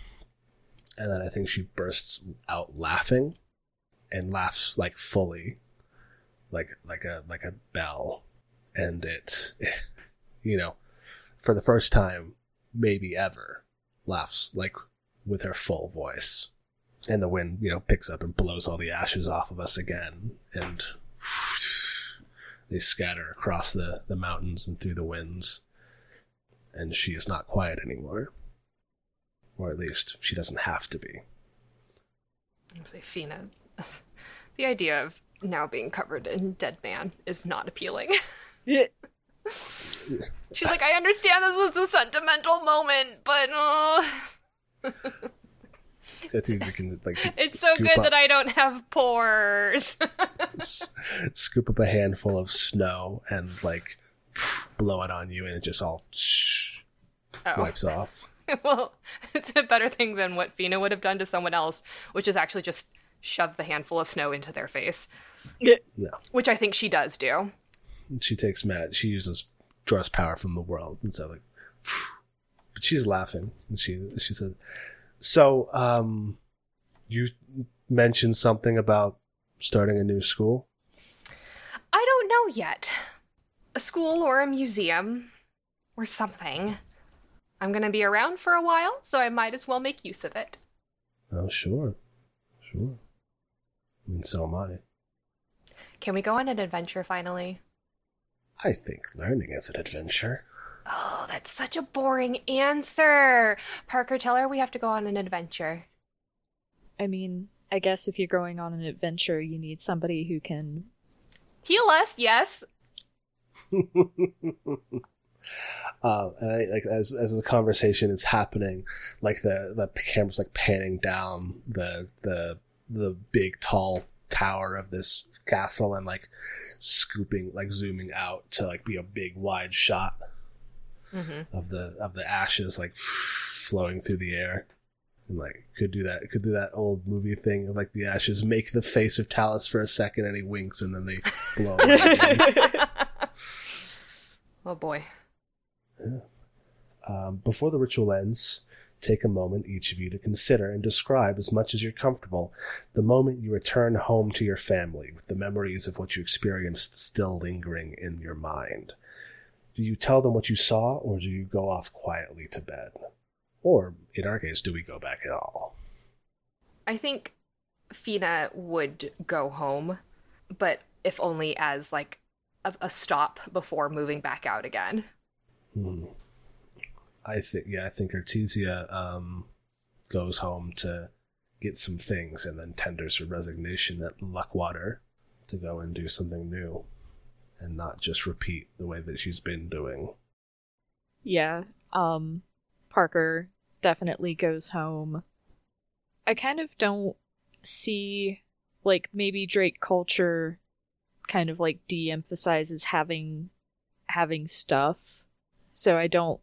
[0.97, 3.37] And then I think she bursts out laughing
[4.11, 5.59] and laughs like fully.
[6.51, 8.25] Like like a like a bell.
[8.75, 9.53] And it
[10.43, 10.77] you know,
[11.37, 12.35] for the first time,
[12.73, 13.65] maybe ever,
[14.07, 14.77] laughs like
[15.27, 16.49] with her full voice.
[17.09, 19.77] And the wind, you know, picks up and blows all the ashes off of us
[19.77, 20.83] again, and
[22.73, 25.63] they scatter across the, the mountains and through the winds.
[26.75, 28.33] And she is not quiet anymore.
[29.59, 31.21] Or at least, she doesn't have to be.
[32.75, 33.49] I say, Fina,
[34.57, 38.09] the idea of now being covered in dead man is not appealing.
[38.67, 44.05] She's like, I understand this was a sentimental moment, but uh,
[46.33, 49.97] It's easy to can, like, it's so good up, that I don't have pores.
[50.59, 50.89] s-
[51.35, 53.99] scoop up a handful of snow and, like,
[54.77, 56.05] blow it on you, and it just all
[57.47, 57.55] oh.
[57.57, 58.29] wipes off.
[58.65, 58.93] well,
[59.35, 62.37] it's a better thing than what Fina would have done to someone else, which is
[62.37, 62.89] actually just
[63.21, 65.09] shove the handful of snow into their face.
[65.61, 65.77] Yeah.
[66.31, 67.53] Which I think she does do.
[68.21, 68.95] she takes Matt.
[68.95, 69.45] She uses
[69.85, 71.43] draws power from the world, and so like,
[72.75, 74.55] but she's laughing, and she she said,
[75.23, 76.39] "So, um,
[77.09, 77.29] you
[77.89, 79.19] mentioned something about
[79.61, 80.67] starting a new school.
[81.93, 82.91] I don't know yet.
[83.75, 85.31] A school or a museum
[85.97, 86.77] or something.
[87.61, 90.25] I'm going to be around for a while, so I might as well make use
[90.25, 90.59] of it.
[91.31, 91.95] Oh, sure,
[92.61, 92.99] sure.
[94.07, 94.79] I mean, so am I.
[96.01, 97.61] Can we go on an adventure finally?
[98.65, 100.45] I think learning is an adventure.
[100.87, 103.57] Oh, that's such a boring answer.
[103.87, 105.87] Parker, tell her we have to go on an adventure.
[106.99, 110.85] I mean, I guess if you're going on an adventure, you need somebody who can.
[111.63, 112.65] Heal us, yes.
[116.05, 118.85] Um, and I, like as as the conversation is happening,
[119.21, 122.59] like the the camera's like panning down the the
[122.89, 126.29] the big tall tower of this castle and like
[126.79, 130.17] scooping like zooming out to like be a big wide shot
[131.13, 131.57] Mm-hmm.
[131.57, 134.67] of the of the ashes like flowing through the air
[135.29, 138.43] and like could do that could do that old movie thing of like the ashes
[138.43, 141.19] make the face of Talus for a second and he winks and then they
[141.57, 142.87] blow away
[144.67, 145.05] oh boy.
[147.07, 148.63] Um, before the ritual ends,
[149.01, 152.53] take a moment, each of you, to consider and describe as much as you're comfortable
[152.95, 156.99] the moment you return home to your family with the memories of what you experienced
[156.99, 158.93] still lingering in your mind.
[159.75, 162.91] Do you tell them what you saw, or do you go off quietly to bed?
[163.63, 165.77] Or, in our case, do we go back at all?
[166.87, 167.33] I think
[167.93, 169.99] Fina would go home,
[170.59, 172.19] but if only as like
[172.65, 175.05] a, a stop before moving back out again.
[175.75, 176.05] Hmm.
[177.25, 179.47] I think, yeah, I think Artesia um,
[180.09, 181.11] goes home to
[181.61, 185.01] get some things and then tenders her resignation at Luckwater
[185.47, 186.85] to go and do something new
[187.63, 190.15] and not just repeat the way that she's been doing.
[191.23, 192.43] Yeah, um,
[192.91, 193.49] Parker
[193.81, 195.23] definitely goes home.
[196.27, 197.17] I kind of don't
[197.63, 198.43] see,
[198.85, 200.59] like, maybe Drake culture
[201.29, 203.51] kind of like de-emphasizes having
[204.09, 205.25] having stuff
[205.73, 206.41] so i don't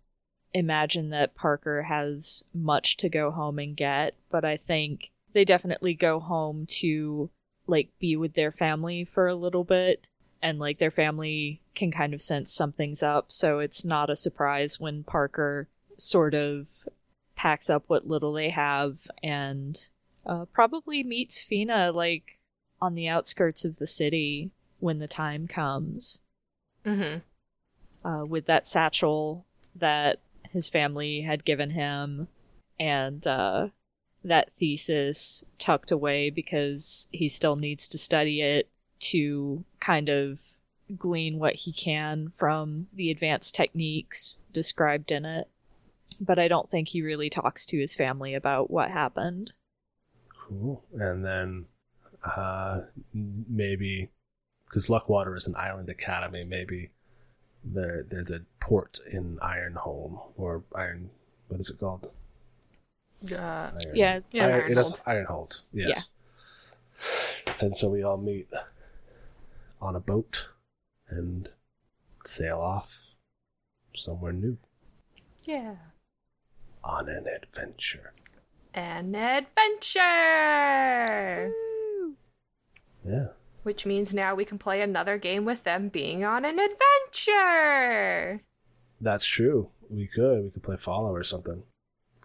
[0.54, 5.94] imagine that parker has much to go home and get but i think they definitely
[5.94, 7.30] go home to
[7.68, 10.08] like be with their family for a little bit
[10.42, 14.80] and like their family can kind of sense something's up so it's not a surprise
[14.80, 15.68] when parker
[15.98, 16.88] sort of
[17.36, 19.88] packs up what little they have and
[20.26, 22.38] uh, probably meets fina like
[22.82, 26.22] on the outskirts of the city when the time comes
[26.86, 28.08] Mm-hmm.
[28.08, 30.20] uh, with that satchel that
[30.52, 32.28] his family had given him
[32.80, 33.68] and uh,
[34.24, 38.70] that thesis tucked away because he still needs to study it
[39.00, 40.40] to kind of
[40.98, 45.48] glean what he can from the advanced techniques described in it.
[46.20, 49.54] But I don't think he really talks to his family about what happened.
[50.36, 50.84] Cool.
[50.94, 51.66] And then
[52.22, 52.82] Uh,
[53.14, 54.10] maybe
[54.66, 56.44] because Luckwater is an island academy.
[56.44, 56.90] Maybe
[57.64, 61.12] there there's a port in Ironholm or Iron.
[61.48, 62.12] What is it called?
[63.32, 65.02] Uh, Iron, Yeah, Yeah, Iron, it is Ironhold.
[65.06, 65.62] Ironhold.
[65.72, 66.10] Yes.
[67.62, 68.48] And so we all meet
[69.82, 70.50] on a boat
[71.10, 71.50] and
[72.26, 73.16] sail off
[73.96, 74.58] somewhere new
[75.50, 75.76] yeah.
[76.84, 78.14] on an adventure.
[78.74, 80.04] An adventure!
[83.04, 83.28] Yeah.
[83.64, 88.44] Which means now we can play another game with them being on an adventure!
[89.02, 89.70] That's true.
[89.90, 90.44] We could.
[90.44, 91.64] We could play Follow or something.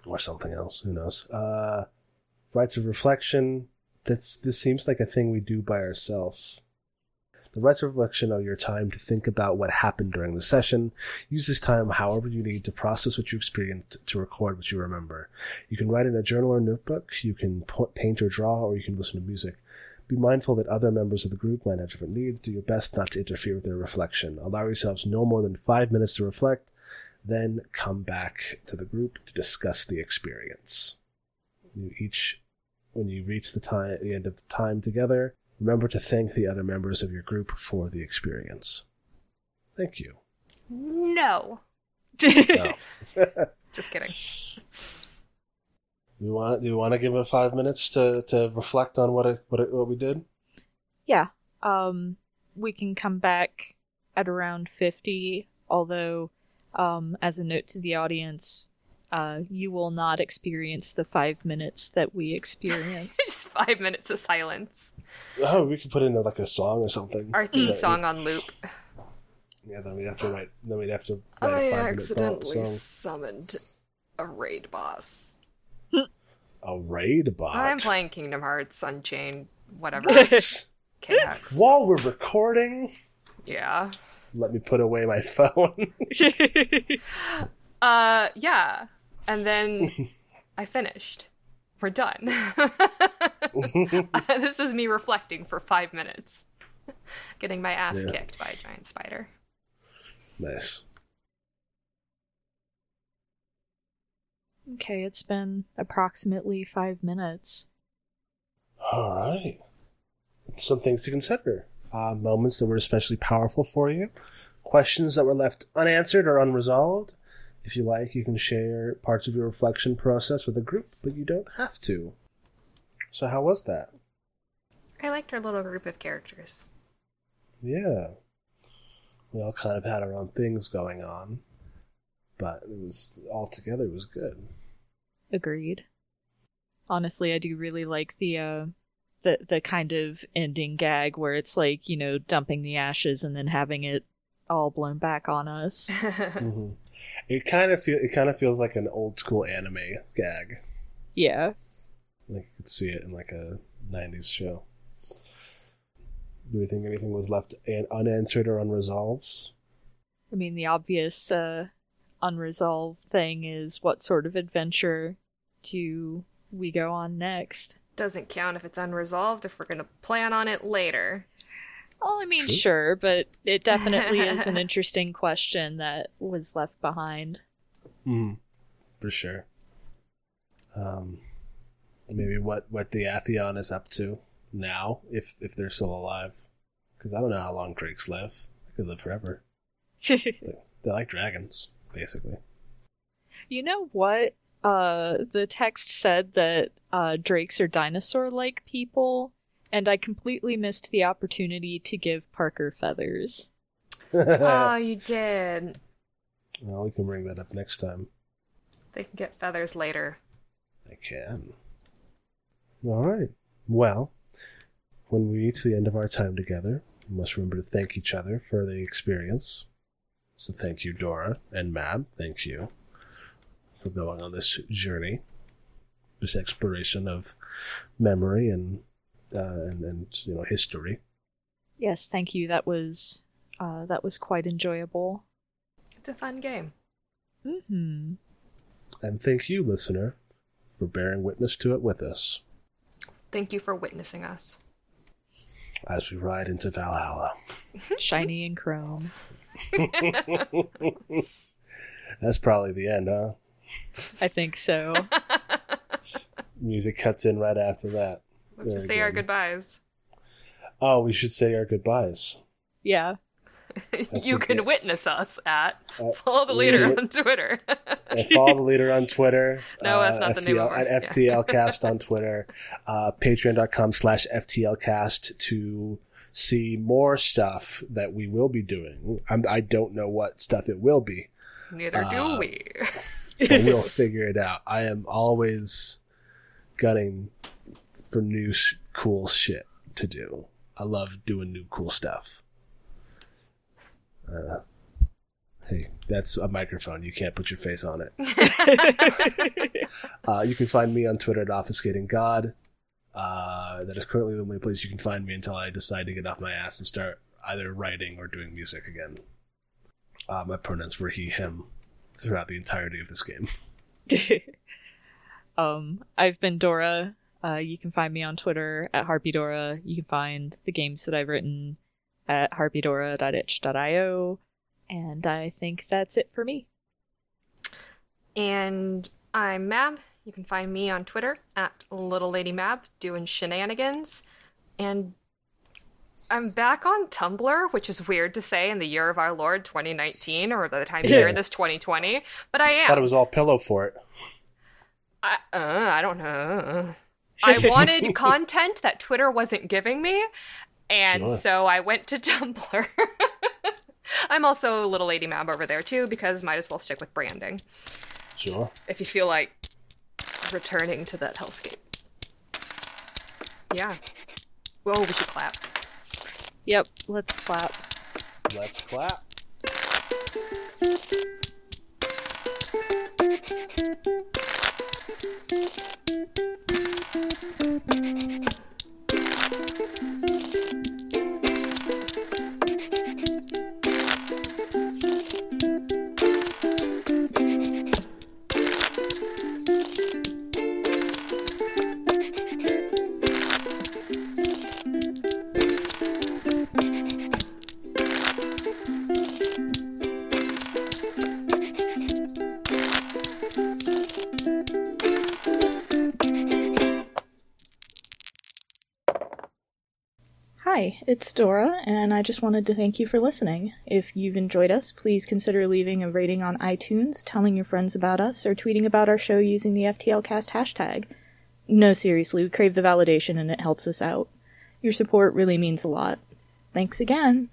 [0.07, 0.81] Or something else.
[0.81, 1.27] Who knows?
[1.31, 1.85] Uh,
[2.53, 3.69] rites of reflection.
[4.05, 6.61] That's This seems like a thing we do by ourselves.
[7.55, 10.91] The rights of your time to think about what happened during the session.
[11.31, 14.79] Use this time however you need to process what you experienced to record what you
[14.79, 15.29] remember.
[15.69, 18.83] You can write in a journal or notebook, you can paint or draw, or you
[18.83, 19.55] can listen to music.
[20.09, 22.41] Be mindful that other members of the group might have different needs.
[22.41, 24.39] Do your best not to interfere with their reflection.
[24.43, 26.73] Allow yourselves no more than five minutes to reflect,
[27.25, 30.97] then come back to the group to discuss the experience.
[31.75, 32.43] You each,
[32.93, 36.47] when you reach the time, the end of the time together, remember to thank the
[36.47, 38.85] other members of your group for the experience.
[39.77, 40.15] Thank you.
[40.69, 41.61] No.
[42.23, 42.73] No.
[43.73, 44.09] Just kidding.
[46.21, 49.13] Do we want do we want to give it five minutes to, to reflect on
[49.13, 50.25] what it, what it, what we did?
[51.07, 51.29] yeah.
[51.63, 52.17] Um,
[52.57, 53.75] we can come back
[54.17, 56.31] at around 50, although,
[56.75, 58.69] um, as a note to the audience,
[59.15, 63.21] uh, you will not experience the five minutes that we experienced.
[63.25, 64.91] Just five minutes of silence.
[65.41, 67.31] Oh, we could put in like a song or something.
[67.33, 68.43] Our theme Yeah, song on loop.
[69.67, 70.51] Yeah, then we'd have to write.
[70.65, 72.75] Then we'd have to write I a five minute accidentally song.
[72.77, 73.57] summoned
[74.19, 75.39] a raid boss.
[76.67, 77.55] A raid boss.
[77.55, 79.47] I'm playing Kingdom Hearts Unchained,
[79.79, 80.09] whatever.
[80.09, 80.67] What?
[81.55, 82.91] While we're recording,
[83.47, 83.91] Yeah.
[84.35, 85.93] let me put away my phone.
[87.83, 88.87] Uh, yeah.
[89.29, 89.91] And then
[90.59, 91.27] I finished.
[91.81, 92.19] We're done.
[94.29, 96.45] this is me reflecting for five minutes.
[97.39, 98.11] Getting my ass Yeah.
[98.13, 99.29] kicked by a giant spider.
[100.39, 100.83] nice.
[104.75, 107.67] okay, it's been approximately five minutes.
[108.93, 109.59] All right.
[110.57, 111.67] Some things to consider.
[111.93, 114.11] Uh, moments that were especially powerful for you.
[114.63, 117.15] Questions that were left unanswered or unresolved.
[117.65, 121.17] If you like, you can share parts of your reflection process with a group, but
[121.17, 122.13] you don't have to.
[123.11, 123.89] So, how was that?
[125.03, 126.67] I liked our little group of characters.
[127.63, 128.09] Yeah.
[129.33, 131.41] We all kind of had our own things going on,
[132.39, 133.85] but it was all together.
[133.85, 134.47] It was good.
[135.33, 135.85] Agreed.
[136.89, 138.67] Honestly, I do really like the uh
[139.23, 143.35] the the kind of ending gag where it's like, you know, dumping the ashes and
[143.35, 144.05] then having it
[144.49, 145.91] all blown back on us.
[146.39, 146.71] hmm
[147.29, 150.57] It kind of feel it kind of feels like an old school anime gag.
[151.15, 151.55] Yeah.
[152.29, 153.59] Like you could see it in like a
[153.91, 154.63] '90s show.
[156.53, 159.51] Do we think anything was left an- unanswered or unresolved?
[160.33, 161.69] I mean, the obvious uh
[162.23, 165.17] unresolved thing is what sort of adventure
[165.63, 167.79] do we go on next?
[167.97, 171.27] Doesn't count if it's unresolved if we're gonna plan on it later.
[172.05, 172.55] Well, I mean, True.
[172.55, 177.41] sure, but it definitely is an interesting question that was left behind.
[178.07, 178.37] Mm,
[179.01, 179.47] for sure.
[180.77, 181.21] Um,
[182.09, 184.19] maybe what what Diathion is up to
[184.53, 186.35] now, if if they're still alive,
[186.99, 188.43] because I don't know how long drakes live.
[188.67, 189.43] They could live forever.
[190.85, 192.37] They like dragons, basically.
[193.49, 194.35] You know what?
[194.63, 199.33] Uh, the text said that uh, drakes are dinosaur-like people,
[199.75, 203.51] and I completely missed the opportunity to give Parker feathers.
[204.15, 205.81] oh, you did.
[206.63, 208.07] well, we can bring that up next time.
[208.93, 210.19] They can get feathers later.
[210.89, 211.55] I can.
[212.85, 213.31] All right.
[213.67, 214.13] Well,
[215.09, 218.15] when we reach the end of our time together, we must remember to thank each
[218.15, 219.67] other for the experience.
[220.37, 222.07] So thank you, Dora and Mab.
[222.13, 222.69] Thank you
[223.75, 225.19] for going on this journey,
[226.21, 227.35] this exploration of
[227.99, 228.79] memory and
[229.35, 230.99] uh, and, and you know history.
[231.79, 232.49] Yes, thank you.
[232.49, 233.25] That was
[233.61, 235.25] uh, that was quite enjoyable.
[235.97, 236.73] It's a fun game.
[237.45, 238.15] Hmm.
[239.03, 240.17] And thank you, listener,
[240.71, 242.41] for bearing witness to it with us
[243.35, 244.59] Thank you for witnessing us.
[245.89, 247.33] as we ride into Valhalla.
[247.99, 249.11] Shiny and chrome.
[252.21, 253.33] That's probably the end, huh?
[254.21, 254.95] I think so.
[256.61, 258.23] Music cuts in right after that.
[258.57, 259.81] Let's just Very say our goodbyes.
[260.81, 262.39] Oh, we should say our goodbyes.
[262.83, 263.17] Yeah.
[264.23, 267.59] you can it- witness us at Uh, follow the leader leader- on Twitter.
[267.69, 267.77] Uh,
[268.33, 269.61] follow the leader on Twitter.
[269.83, 271.01] No, that's not the name FTL, of At our-
[271.45, 272.47] FTLcast on Twitter.
[272.87, 275.99] Uh, Patreon.com slash FTLcast to
[276.33, 279.21] see more stuff that we will be doing.
[279.31, 281.29] I'm, I don't know what stuff it will be,
[281.73, 282.61] Neither Uh, do we.
[283.41, 284.61] but we'll figure it out.
[284.67, 285.99] I am always
[286.77, 287.31] gunning
[288.15, 289.67] for new sh- cool shit
[289.97, 290.47] to do.
[290.77, 292.45] I love doing new cool stuff.
[294.29, 294.59] Uh,
[295.69, 297.03] hey, that's a microphone.
[297.03, 298.13] You can't put your face on it.
[300.27, 302.55] Uh, you can find me on Twitter at OfficeGatingGod.
[303.15, 306.15] Uh, that is currently the only place you can find me until I decide to
[306.15, 309.19] get off my ass and start either writing or doing music again.
[310.29, 311.65] Uh, my pronouns were he, him
[312.17, 313.49] throughout the entirety of this game.
[315.59, 317.15] um, I've been Dora.
[317.45, 319.83] Uh, you can find me on Twitter at HarpyDora.
[319.85, 321.77] You can find the games that I've written
[322.27, 324.39] at harpydora.itch.io.
[324.89, 326.67] And I think that's it for me.
[328.35, 329.99] And I'm Mab.
[330.25, 334.23] You can find me on Twitter at Little Lady Mab doing shenanigans.
[334.79, 335.13] And
[336.31, 339.67] I'm back on Tumblr, which is weird to say in the year of our Lord
[339.67, 341.33] 2019, or by the time you're Yeah.
[341.33, 342.23] this 2020.
[342.53, 342.85] But I am.
[342.85, 343.97] I thought it was all Pillowfort.
[345.23, 346.95] I, uh, I don't know.
[347.45, 350.25] I wanted content that Twitter wasn't giving me,
[350.91, 351.37] and Sure.
[351.37, 352.87] so I went to Tumblr.
[354.31, 357.13] I'm also a Little Lady Mab over there too, because might as well stick with
[357.15, 357.61] branding
[358.37, 358.71] Sure.
[358.89, 359.53] if you feel like
[360.53, 361.77] returning to that hellscape.
[363.75, 363.95] Yeah.
[364.85, 365.57] Well, we should clap.
[366.67, 367.75] Yep, let's clap.
[368.57, 369.21] Let's clap.
[376.07, 376.54] Hi,
[377.15, 378.49] Thank
[379.79, 379.94] you.
[411.07, 413.73] It's Dora, and I just wanted to thank you for listening.
[413.87, 418.21] If you've enjoyed us, please consider leaving a rating on iTunes, telling your friends about
[418.21, 421.05] us, or tweeting about our show using the FTLcast hashtag.
[421.69, 424.29] No, seriously, we crave the validation and it helps us out.
[424.83, 426.19] Your support really means a lot.
[426.73, 427.49] Thanks again.